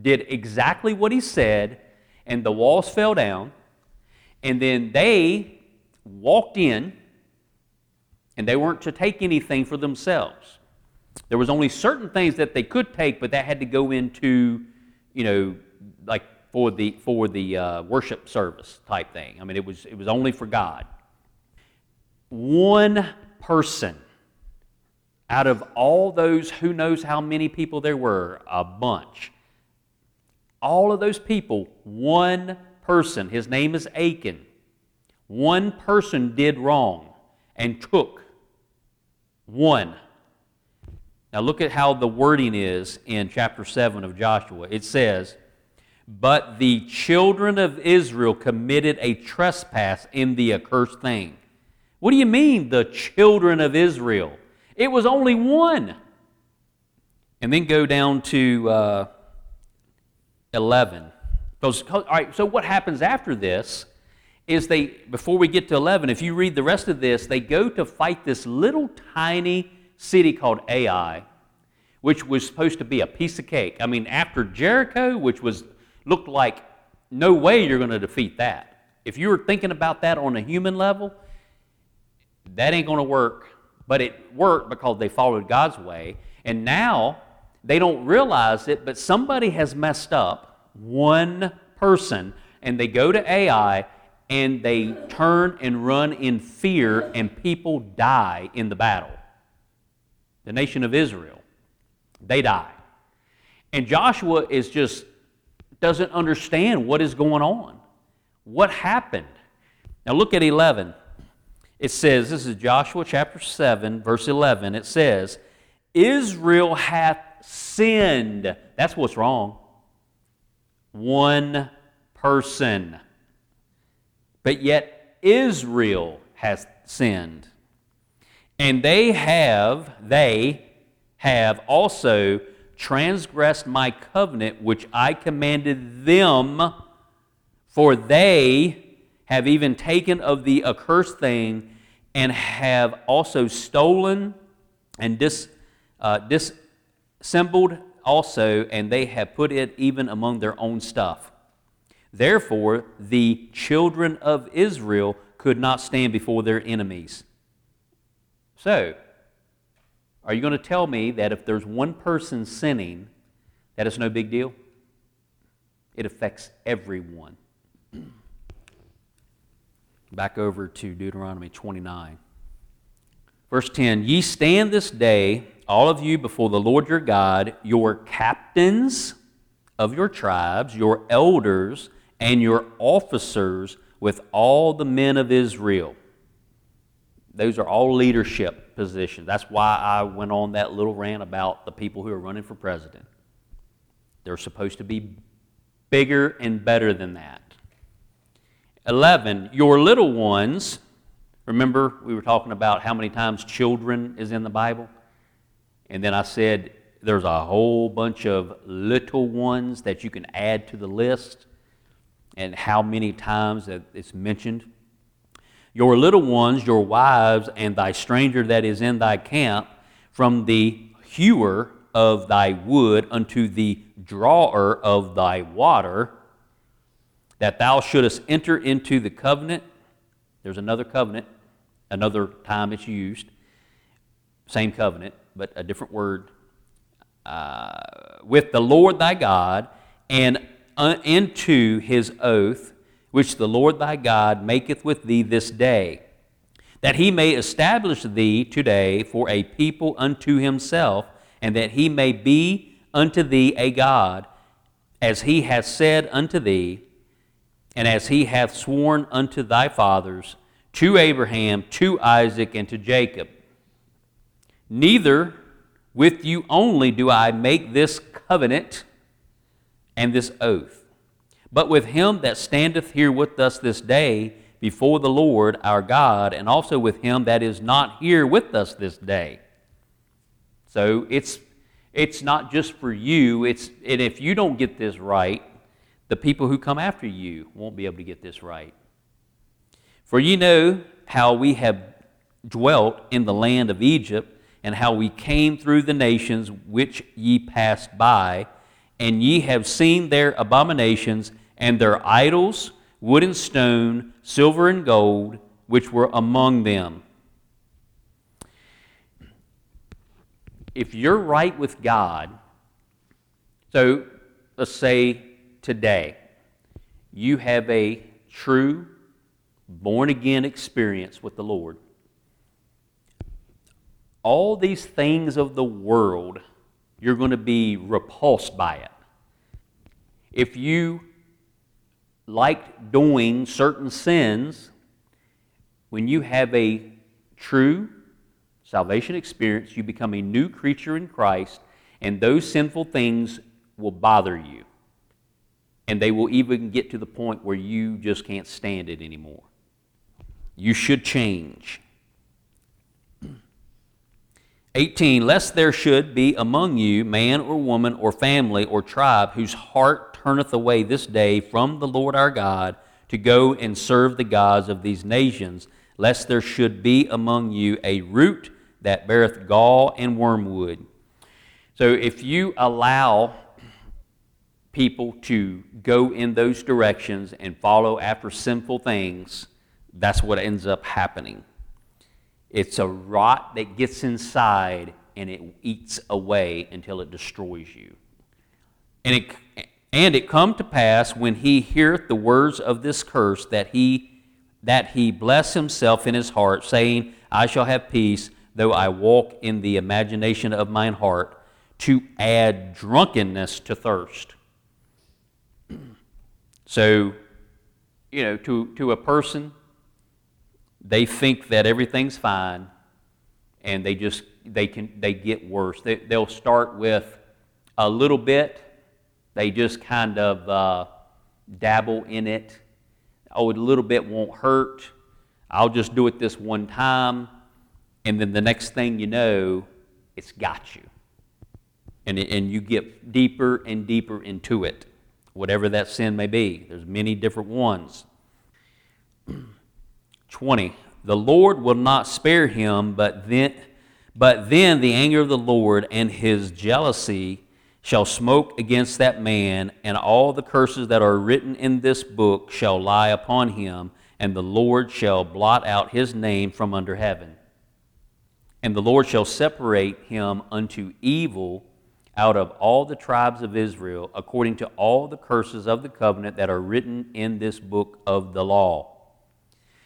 did 0.00 0.26
exactly 0.28 0.94
what 0.94 1.12
He 1.12 1.20
said, 1.20 1.80
and 2.26 2.42
the 2.44 2.52
walls 2.52 2.88
fell 2.88 3.14
down. 3.14 3.52
And 4.42 4.60
then 4.60 4.92
they 4.92 5.61
walked 6.04 6.56
in 6.56 6.92
and 8.36 8.48
they 8.48 8.56
weren't 8.56 8.80
to 8.82 8.92
take 8.92 9.22
anything 9.22 9.64
for 9.64 9.76
themselves. 9.76 10.58
There 11.28 11.38
was 11.38 11.50
only 11.50 11.68
certain 11.68 12.08
things 12.10 12.36
that 12.36 12.54
they 12.54 12.62
could 12.62 12.94
take, 12.94 13.20
but 13.20 13.30
that 13.32 13.44
had 13.44 13.60
to 13.60 13.66
go 13.66 13.90
into, 13.90 14.62
you 15.12 15.24
know, 15.24 15.56
like 16.06 16.22
for 16.50 16.70
the 16.70 16.92
for 17.02 17.28
the 17.28 17.56
uh, 17.56 17.82
worship 17.82 18.28
service 18.28 18.80
type 18.86 19.12
thing. 19.12 19.36
I 19.40 19.44
mean, 19.44 19.56
it 19.56 19.64
was 19.64 19.84
it 19.84 19.96
was 19.96 20.08
only 20.08 20.32
for 20.32 20.46
God. 20.46 20.86
One 22.28 23.08
person 23.40 23.96
out 25.28 25.46
of 25.46 25.64
all 25.74 26.12
those 26.12 26.50
who 26.50 26.74
knows 26.74 27.02
how 27.02 27.20
many 27.20 27.48
people 27.48 27.80
there 27.80 27.96
were, 27.96 28.40
a 28.46 28.62
bunch. 28.62 29.32
All 30.60 30.92
of 30.92 31.00
those 31.00 31.18
people, 31.18 31.68
one 31.84 32.58
person, 32.82 33.30
his 33.30 33.48
name 33.48 33.74
is 33.74 33.88
Achan. 33.94 34.44
One 35.32 35.72
person 35.72 36.34
did 36.34 36.58
wrong 36.58 37.08
and 37.56 37.80
took 37.80 38.20
one. 39.46 39.94
Now 41.32 41.40
look 41.40 41.62
at 41.62 41.72
how 41.72 41.94
the 41.94 42.06
wording 42.06 42.54
is 42.54 42.98
in 43.06 43.30
chapter 43.30 43.64
7 43.64 44.04
of 44.04 44.14
Joshua. 44.14 44.68
It 44.70 44.84
says, 44.84 45.34
But 46.06 46.58
the 46.58 46.84
children 46.86 47.56
of 47.56 47.78
Israel 47.78 48.34
committed 48.34 48.98
a 49.00 49.14
trespass 49.14 50.06
in 50.12 50.34
the 50.34 50.52
accursed 50.52 51.00
thing. 51.00 51.38
What 51.98 52.10
do 52.10 52.18
you 52.18 52.26
mean, 52.26 52.68
the 52.68 52.84
children 52.84 53.60
of 53.60 53.74
Israel? 53.74 54.36
It 54.76 54.88
was 54.88 55.06
only 55.06 55.34
one. 55.34 55.96
And 57.40 57.50
then 57.50 57.64
go 57.64 57.86
down 57.86 58.20
to 58.22 58.68
uh, 58.68 59.08
11. 60.52 61.10
Because, 61.58 61.82
all 61.90 62.04
right, 62.10 62.36
so 62.36 62.44
what 62.44 62.66
happens 62.66 63.00
after 63.00 63.34
this 63.34 63.86
is 64.46 64.66
they, 64.68 64.86
before 64.86 65.38
we 65.38 65.48
get 65.48 65.68
to 65.68 65.76
11, 65.76 66.10
if 66.10 66.20
you 66.20 66.34
read 66.34 66.54
the 66.54 66.62
rest 66.62 66.88
of 66.88 67.00
this, 67.00 67.26
they 67.26 67.40
go 67.40 67.68
to 67.68 67.84
fight 67.84 68.24
this 68.24 68.46
little 68.46 68.90
tiny 69.14 69.70
city 69.96 70.32
called 70.32 70.60
Ai, 70.68 71.24
which 72.00 72.26
was 72.26 72.46
supposed 72.46 72.78
to 72.78 72.84
be 72.84 73.00
a 73.00 73.06
piece 73.06 73.38
of 73.38 73.46
cake. 73.46 73.76
I 73.80 73.86
mean, 73.86 74.06
after 74.06 74.44
Jericho, 74.44 75.16
which 75.16 75.42
was 75.42 75.64
looked 76.04 76.28
like 76.28 76.64
no 77.10 77.32
way 77.32 77.66
you're 77.66 77.78
going 77.78 77.90
to 77.90 77.98
defeat 77.98 78.38
that. 78.38 78.84
If 79.04 79.18
you 79.18 79.28
were 79.28 79.38
thinking 79.38 79.70
about 79.70 80.02
that 80.02 80.18
on 80.18 80.36
a 80.36 80.40
human 80.40 80.76
level, 80.76 81.12
that 82.54 82.74
ain't 82.74 82.86
going 82.86 82.98
to 82.98 83.04
work. 83.04 83.48
But 83.86 84.00
it 84.00 84.34
worked 84.34 84.70
because 84.70 84.98
they 84.98 85.08
followed 85.08 85.48
God's 85.48 85.78
way. 85.78 86.16
And 86.44 86.64
now 86.64 87.18
they 87.62 87.78
don't 87.78 88.04
realize 88.04 88.66
it, 88.68 88.84
but 88.84 88.98
somebody 88.98 89.50
has 89.50 89.74
messed 89.74 90.12
up, 90.12 90.70
one 90.72 91.52
person, 91.76 92.32
and 92.62 92.78
they 92.78 92.88
go 92.88 93.12
to 93.12 93.30
Ai 93.30 93.86
and 94.32 94.62
they 94.62 94.92
turn 95.10 95.58
and 95.60 95.86
run 95.86 96.14
in 96.14 96.40
fear, 96.40 97.12
and 97.14 97.42
people 97.42 97.80
die 97.80 98.48
in 98.54 98.70
the 98.70 98.74
battle. 98.74 99.10
The 100.46 100.54
nation 100.54 100.84
of 100.84 100.94
Israel, 100.94 101.38
they 102.18 102.40
die. 102.40 102.72
And 103.74 103.86
Joshua 103.86 104.46
is 104.48 104.70
just 104.70 105.04
doesn't 105.80 106.12
understand 106.12 106.86
what 106.86 107.02
is 107.02 107.14
going 107.14 107.42
on. 107.42 107.78
What 108.44 108.70
happened? 108.70 109.26
Now 110.06 110.14
look 110.14 110.32
at 110.32 110.42
11. 110.42 110.94
It 111.78 111.90
says, 111.90 112.30
this 112.30 112.46
is 112.46 112.56
Joshua 112.56 113.04
chapter 113.04 113.38
7, 113.38 114.02
verse 114.02 114.28
11. 114.28 114.74
It 114.74 114.86
says, 114.86 115.38
Israel 115.92 116.74
hath 116.74 117.18
sinned. 117.42 118.56
That's 118.78 118.96
what's 118.96 119.18
wrong. 119.18 119.58
One 120.92 121.68
person. 122.14 122.98
But 124.42 124.62
yet 124.62 125.16
Israel 125.22 126.20
has 126.34 126.66
sinned. 126.84 127.48
And 128.58 128.82
they 128.82 129.12
have, 129.12 129.92
they 130.00 130.64
have 131.16 131.60
also 131.66 132.40
transgressed 132.76 133.66
my 133.66 133.90
covenant 133.90 134.60
which 134.60 134.88
I 134.92 135.14
commanded 135.14 136.04
them, 136.04 136.60
for 137.68 137.96
they 137.96 138.84
have 139.26 139.46
even 139.46 139.74
taken 139.74 140.20
of 140.20 140.44
the 140.44 140.64
accursed 140.64 141.18
thing 141.18 141.76
and 142.14 142.32
have 142.32 143.00
also 143.06 143.48
stolen 143.48 144.34
and 144.98 145.18
dis, 145.18 145.48
uh, 146.00 146.18
dissembled 146.18 147.78
also, 148.04 148.64
and 148.64 148.92
they 148.92 149.06
have 149.06 149.34
put 149.34 149.52
it 149.52 149.74
even 149.76 150.08
among 150.08 150.40
their 150.40 150.58
own 150.60 150.80
stuff. 150.80 151.31
Therefore, 152.12 152.84
the 153.00 153.48
children 153.52 154.18
of 154.18 154.48
Israel 154.52 155.16
could 155.38 155.58
not 155.58 155.80
stand 155.80 156.12
before 156.12 156.42
their 156.42 156.64
enemies. 156.66 157.24
So, 158.56 158.94
are 160.24 160.34
you 160.34 160.40
going 160.40 160.52
to 160.52 160.58
tell 160.58 160.86
me 160.86 161.10
that 161.12 161.32
if 161.32 161.44
there's 161.44 161.66
one 161.66 161.94
person 161.94 162.44
sinning, 162.44 163.08
that 163.76 163.86
it's 163.86 163.98
no 163.98 164.08
big 164.08 164.30
deal? 164.30 164.52
It 165.96 166.06
affects 166.06 166.50
everyone. 166.64 167.36
Back 170.12 170.38
over 170.38 170.68
to 170.68 170.94
Deuteronomy 170.94 171.48
29. 171.48 172.18
Verse 173.50 173.68
10 173.68 174.04
Ye 174.04 174.20
stand 174.20 174.70
this 174.70 174.90
day, 174.90 175.44
all 175.66 175.88
of 175.88 176.02
you, 176.02 176.18
before 176.18 176.50
the 176.50 176.60
Lord 176.60 176.88
your 176.88 177.00
God, 177.00 177.56
your 177.62 177.96
captains 177.96 179.14
of 179.78 179.94
your 179.94 180.08
tribes, 180.08 180.76
your 180.76 181.02
elders, 181.10 181.90
and 182.22 182.40
your 182.40 182.66
officers 182.78 183.76
with 183.98 184.20
all 184.30 184.74
the 184.74 184.84
men 184.84 185.16
of 185.16 185.32
Israel. 185.32 185.96
Those 187.34 187.58
are 187.58 187.66
all 187.66 187.94
leadership 187.94 188.76
positions. 188.76 189.26
That's 189.26 189.44
why 189.44 189.76
I 189.76 190.02
went 190.02 190.30
on 190.30 190.52
that 190.52 190.72
little 190.72 190.94
rant 190.94 191.22
about 191.22 191.64
the 191.64 191.72
people 191.72 192.02
who 192.02 192.10
are 192.10 192.18
running 192.18 192.42
for 192.42 192.54
president. 192.54 193.06
They're 194.24 194.36
supposed 194.36 194.78
to 194.78 194.84
be 194.84 195.16
bigger 195.90 196.36
and 196.40 196.64
better 196.64 196.94
than 196.94 197.14
that. 197.14 197.42
11, 198.86 199.50
your 199.52 199.80
little 199.80 200.12
ones. 200.12 200.78
Remember, 201.46 201.94
we 202.04 202.14
were 202.14 202.22
talking 202.22 202.52
about 202.52 202.82
how 202.82 202.94
many 202.94 203.08
times 203.08 203.44
children 203.44 204.14
is 204.18 204.30
in 204.30 204.44
the 204.44 204.50
Bible? 204.50 204.88
And 205.90 206.04
then 206.04 206.14
I 206.14 206.22
said 206.22 206.72
there's 207.02 207.24
a 207.24 207.44
whole 207.44 207.88
bunch 207.88 208.26
of 208.26 208.58
little 208.64 209.28
ones 209.28 209.82
that 209.82 210.04
you 210.04 210.10
can 210.10 210.26
add 210.34 210.68
to 210.68 210.76
the 210.76 210.86
list 210.86 211.46
and 212.36 212.54
how 212.54 212.82
many 212.82 213.12
times 213.12 213.66
that 213.66 213.82
it's 213.94 214.14
mentioned. 214.14 214.64
Your 215.74 215.96
little 215.96 216.22
ones, 216.22 216.66
your 216.66 216.84
wives, 216.84 217.48
and 217.56 217.76
thy 217.76 217.92
stranger 217.92 218.42
that 218.44 218.64
is 218.64 218.80
in 218.80 218.98
thy 218.98 219.16
camp, 219.16 219.68
from 220.10 220.44
the 220.44 220.88
hewer 221.04 221.70
of 221.94 222.28
thy 222.28 222.52
wood 222.52 223.06
unto 223.10 223.48
the 223.48 223.78
drawer 224.02 224.78
of 224.78 225.14
thy 225.14 225.42
water, 225.42 226.10
that 227.38 227.58
thou 227.58 227.80
shouldest 227.80 228.22
enter 228.28 228.56
into 228.56 229.00
the 229.00 229.10
covenant. 229.10 229.62
There's 230.42 230.58
another 230.58 230.84
covenant, 230.84 231.26
another 231.90 232.26
time 232.44 232.72
it's 232.72 232.86
used. 232.86 233.26
Same 234.46 234.72
covenant, 234.72 235.14
but 235.34 235.52
a 235.56 235.62
different 235.62 235.92
word. 235.92 236.30
Uh, 237.24 237.78
with 238.24 238.52
the 238.52 238.60
Lord 238.60 238.98
thy 238.98 239.14
God, 239.14 239.68
and 240.10 240.46
into 241.04 241.78
his 241.78 242.12
oath, 242.20 242.72
which 243.10 243.36
the 243.36 243.48
Lord 243.48 243.78
thy 243.78 243.96
God 243.96 244.44
maketh 244.44 244.84
with 244.84 245.04
thee 245.04 245.22
this 245.22 245.50
day, 245.50 246.02
that 246.80 246.96
he 246.96 247.10
may 247.10 247.32
establish 247.32 248.02
thee 248.02 248.44
today 248.44 249.02
for 249.02 249.28
a 249.28 249.42
people 249.42 249.94
unto 249.98 250.36
himself, 250.36 251.06
and 251.40 251.54
that 251.54 251.72
he 251.72 251.88
may 251.88 252.12
be 252.12 252.78
unto 252.92 253.22
thee 253.22 253.54
a 253.56 253.70
God, 253.70 254.26
as 255.00 255.22
he 255.22 255.42
hath 255.42 255.66
said 255.66 256.08
unto 256.12 256.38
thee, 256.38 256.80
and 257.74 257.88
as 257.88 258.08
he 258.08 258.26
hath 258.26 258.54
sworn 258.54 259.06
unto 259.10 259.42
thy 259.42 259.68
fathers, 259.68 260.36
to 260.72 260.96
Abraham, 260.96 261.64
to 261.70 262.00
Isaac, 262.00 262.54
and 262.54 262.68
to 262.68 262.78
Jacob. 262.78 263.28
Neither 264.70 265.34
with 265.94 266.24
you 266.24 266.44
only 266.48 266.90
do 266.90 267.10
I 267.10 267.30
make 267.30 267.72
this 267.72 267.98
covenant 267.98 268.84
and 269.96 270.12
this 270.12 270.32
oath, 270.40 270.84
but 271.52 271.68
with 271.68 271.86
him 271.86 272.20
that 272.20 272.36
standeth 272.38 272.92
here 272.92 273.12
with 273.12 273.38
us 273.38 273.58
this 273.58 273.80
day 273.80 274.34
before 274.60 275.00
the 275.00 275.10
Lord 275.10 275.58
our 275.62 275.82
God, 275.82 276.32
and 276.32 276.48
also 276.48 276.78
with 276.78 277.02
him 277.02 277.24
that 277.24 277.42
is 277.42 277.60
not 277.60 277.98
here 277.98 278.26
with 278.26 278.54
us 278.54 278.74
this 278.74 278.96
day. 278.96 279.40
So 280.66 281.06
it's 281.10 281.38
it's 281.92 282.22
not 282.22 282.50
just 282.50 282.72
for 282.74 282.92
you, 282.92 283.44
it's 283.44 283.70
and 283.84 284.00
if 284.00 284.20
you 284.20 284.34
don't 284.34 284.56
get 284.56 284.78
this 284.78 284.98
right, 284.98 285.42
the 286.08 286.16
people 286.16 286.48
who 286.48 286.58
come 286.58 286.78
after 286.78 287.06
you 287.06 287.50
won't 287.54 287.76
be 287.76 287.86
able 287.86 287.98
to 287.98 288.04
get 288.04 288.22
this 288.22 288.42
right. 288.42 288.72
For 290.04 290.18
ye 290.18 290.36
know 290.36 290.82
how 291.06 291.34
we 291.34 291.54
have 291.54 291.82
dwelt 292.46 293.00
in 293.10 293.24
the 293.24 293.34
land 293.34 293.70
of 293.70 293.82
Egypt, 293.82 294.40
and 294.62 294.74
how 294.74 294.92
we 294.92 295.08
came 295.08 295.58
through 295.58 295.82
the 295.82 295.94
nations 295.94 296.50
which 296.50 297.02
ye 297.16 297.38
passed 297.38 297.98
by, 297.98 298.46
and 299.02 299.20
ye 299.20 299.40
have 299.40 299.66
seen 299.66 300.10
their 300.10 300.30
abominations 300.38 301.32
and 301.58 301.80
their 301.80 302.06
idols, 302.06 302.70
wood 303.00 303.24
and 303.24 303.36
stone, 303.36 304.12
silver 304.22 304.68
and 304.68 304.84
gold, 304.86 305.38
which 305.66 305.92
were 305.92 306.08
among 306.12 306.62
them. 306.62 307.02
If 310.72 310.94
you're 310.94 311.18
right 311.18 311.58
with 311.58 311.82
God, 311.82 312.30
so 313.72 314.04
let's 314.56 314.72
say 314.72 315.20
today 315.62 316.16
you 317.12 317.38
have 317.38 317.68
a 317.68 318.04
true 318.30 318.86
born 319.68 320.10
again 320.10 320.44
experience 320.44 321.20
with 321.24 321.34
the 321.34 321.42
Lord, 321.42 321.76
all 324.22 324.54
these 324.54 324.86
things 324.86 325.36
of 325.36 325.56
the 325.56 325.64
world, 325.64 326.38
you're 327.00 327.16
going 327.16 327.32
to 327.32 327.36
be 327.36 327.76
repulsed 327.76 328.56
by 328.56 328.76
it. 328.76 328.91
If 330.32 330.56
you 330.56 331.00
liked 332.26 332.90
doing 332.90 333.46
certain 333.46 333.90
sins, 333.90 334.70
when 335.90 336.08
you 336.08 336.22
have 336.22 336.54
a 336.54 336.82
true 337.36 337.88
salvation 338.64 339.14
experience, 339.14 339.76
you 339.76 339.82
become 339.82 340.14
a 340.14 340.22
new 340.22 340.48
creature 340.48 340.96
in 340.96 341.08
Christ, 341.08 341.60
and 342.00 342.20
those 342.20 342.50
sinful 342.50 342.84
things 342.86 343.40
will 343.76 343.90
bother 343.90 344.36
you. 344.36 344.64
And 345.86 346.00
they 346.00 346.10
will 346.10 346.30
even 346.30 346.70
get 346.70 346.90
to 346.92 346.98
the 346.98 347.06
point 347.06 347.44
where 347.44 347.56
you 347.56 347.98
just 347.98 348.24
can't 348.24 348.46
stand 348.46 348.88
it 348.88 349.02
anymore. 349.02 349.42
You 350.56 350.72
should 350.72 351.04
change. 351.04 351.82
18, 354.74 355.26
lest 355.26 355.54
there 355.54 355.72
should 355.72 356.14
be 356.14 356.34
among 356.36 356.78
you 356.78 357.04
man 357.04 357.42
or 357.42 357.56
woman 357.56 357.94
or 357.94 358.12
family 358.12 358.64
or 358.64 358.80
tribe 358.80 359.32
whose 359.32 359.52
heart 359.52 360.11
turneth 360.22 360.52
away 360.52 360.82
this 360.82 361.06
day 361.06 361.40
from 361.40 361.78
the 361.78 361.88
Lord 361.88 362.14
our 362.14 362.30
God 362.30 362.76
to 363.08 363.18
go 363.18 363.54
and 363.54 363.76
serve 363.76 364.16
the 364.16 364.24
gods 364.24 364.68
of 364.68 364.82
these 364.82 365.04
nations, 365.04 365.68
lest 365.98 366.28
there 366.28 366.40
should 366.40 366.82
be 366.82 367.06
among 367.08 367.52
you 367.52 367.78
a 367.84 368.00
root 368.02 368.50
that 368.80 369.06
beareth 369.06 369.46
gall 369.46 369.94
and 369.98 370.16
wormwood. 370.16 370.86
So 371.74 371.92
if 371.92 372.22
you 372.22 372.54
allow 372.56 373.34
people 374.72 375.14
to 375.22 375.62
go 375.82 376.12
in 376.12 376.34
those 376.34 376.62
directions 376.62 377.34
and 377.38 377.56
follow 377.58 378.00
after 378.00 378.30
sinful 378.30 378.78
things, 378.78 379.46
that's 379.92 380.22
what 380.22 380.38
ends 380.38 380.66
up 380.66 380.84
happening. 380.84 381.44
It's 382.50 382.78
a 382.78 382.86
rot 382.86 383.54
that 383.56 383.76
gets 383.76 384.04
inside 384.04 384.94
and 385.16 385.28
it 385.28 385.42
eats 385.62 386.00
away 386.08 386.68
until 386.72 387.00
it 387.00 387.10
destroys 387.10 387.68
you. 387.74 387.94
And 389.04 389.16
it, 389.16 389.68
and 389.92 390.16
it 390.16 390.28
come 390.28 390.54
to 390.54 390.64
pass 390.64 391.14
when 391.14 391.36
he 391.36 391.60
heareth 391.60 392.08
the 392.08 392.14
words 392.14 392.58
of 392.58 392.82
this 392.82 393.02
curse 393.02 393.44
that 393.46 393.68
he 393.68 394.08
that 394.64 394.90
he 394.90 395.10
bless 395.10 395.54
himself 395.54 396.06
in 396.06 396.14
his 396.14 396.30
heart, 396.30 396.64
saying, 396.64 397.12
I 397.32 397.46
shall 397.46 397.64
have 397.64 397.90
peace, 397.90 398.30
though 398.54 398.72
I 398.72 398.88
walk 398.88 399.36
in 399.42 399.60
the 399.60 399.76
imagination 399.76 400.52
of 400.52 400.70
mine 400.70 400.92
heart, 400.92 401.36
to 401.78 402.00
add 402.16 402.72
drunkenness 402.72 403.58
to 403.58 403.74
thirst. 403.74 404.34
so, 406.64 407.12
you 408.12 408.22
know, 408.22 408.36
to, 408.36 408.72
to 408.76 408.92
a 408.92 408.96
person 408.96 409.50
they 410.84 411.06
think 411.06 411.48
that 411.48 411.66
everything's 411.66 412.18
fine 412.18 412.68
and 413.62 413.84
they 413.86 413.94
just 413.94 414.24
they 414.44 414.66
can 414.66 414.92
they 414.98 415.14
get 415.14 415.48
worse 415.48 415.80
they, 415.82 415.96
they'll 415.96 416.26
start 416.26 416.76
with 416.76 417.18
a 417.78 417.88
little 417.88 418.18
bit 418.18 418.60
they 419.34 419.50
just 419.50 419.80
kind 419.80 420.18
of 420.18 420.48
uh, 420.48 420.86
dabble 421.58 422.04
in 422.04 422.26
it. 422.26 422.58
Oh 423.34 423.50
a 423.50 423.52
little 423.52 423.84
bit 423.84 424.06
won't 424.06 424.34
hurt. 424.34 424.82
I'll 425.50 425.68
just 425.68 425.94
do 425.94 426.06
it 426.06 426.18
this 426.18 426.38
one 426.38 426.66
time 426.66 427.28
and 428.04 428.20
then 428.20 428.32
the 428.32 428.40
next 428.40 428.70
thing 428.70 428.98
you 428.98 429.06
know 429.06 429.66
it's 430.16 430.32
got 430.32 430.74
you. 430.74 430.82
And, 432.04 432.18
and 432.18 432.50
you 432.50 432.60
get 432.60 433.12
deeper 433.12 433.62
and 433.64 433.86
deeper 433.86 434.22
into 434.22 434.64
it 434.64 434.86
whatever 435.34 435.68
that 435.70 435.88
sin 435.88 436.14
may 436.16 436.26
be. 436.26 436.66
There's 436.68 436.84
many 436.84 437.14
different 437.14 437.48
ones. 437.48 438.04
20. 440.30 440.76
The 441.04 441.16
Lord 441.16 441.62
will 441.62 441.74
not 441.74 442.06
spare 442.06 442.48
him, 442.48 442.94
but 442.94 443.28
then, 443.28 443.54
but 444.14 444.50
then 444.50 444.80
the 444.80 444.92
anger 444.92 445.20
of 445.20 445.28
the 445.28 445.38
Lord 445.38 445.86
and 445.90 446.10
his 446.10 446.50
jealousy 446.50 447.41
shall 447.82 448.04
smoke 448.04 448.58
against 448.58 448.98
that 448.98 449.20
man, 449.20 449.72
and 449.84 449.96
all 449.96 450.32
the 450.32 450.42
curses 450.42 450.88
that 450.88 451.02
are 451.02 451.18
written 451.18 451.54
in 451.56 451.80
this 451.80 452.02
book 452.02 452.50
shall 452.50 452.80
lie 452.80 453.08
upon 453.08 453.50
him, 453.50 453.90
and 454.18 454.34
the 454.34 454.42
Lord 454.42 454.90
shall 454.90 455.24
blot 455.24 455.66
out 455.66 455.90
his 455.90 456.14
name 456.14 456.50
from 456.50 456.72
under 456.72 456.94
heaven. 456.94 457.36
And 458.62 458.76
the 458.76 458.82
Lord 458.82 459.08
shall 459.08 459.24
separate 459.24 459.98
him 460.04 460.42
unto 460.52 460.94
evil 461.02 461.64
out 462.16 462.36
of 462.36 462.50
all 462.52 462.84
the 462.84 462.94
tribes 462.94 463.42
of 463.42 463.56
Israel, 463.56 464.10
according 464.14 464.56
to 464.56 464.66
all 464.76 465.08
the 465.08 465.16
curses 465.16 465.66
of 465.66 465.82
the 465.82 465.88
covenant 465.88 466.36
that 466.36 466.50
are 466.50 466.60
written 466.60 467.10
in 467.14 467.38
this 467.38 467.58
book 467.58 467.98
of 468.06 468.32
the 468.32 468.44
law 468.44 468.92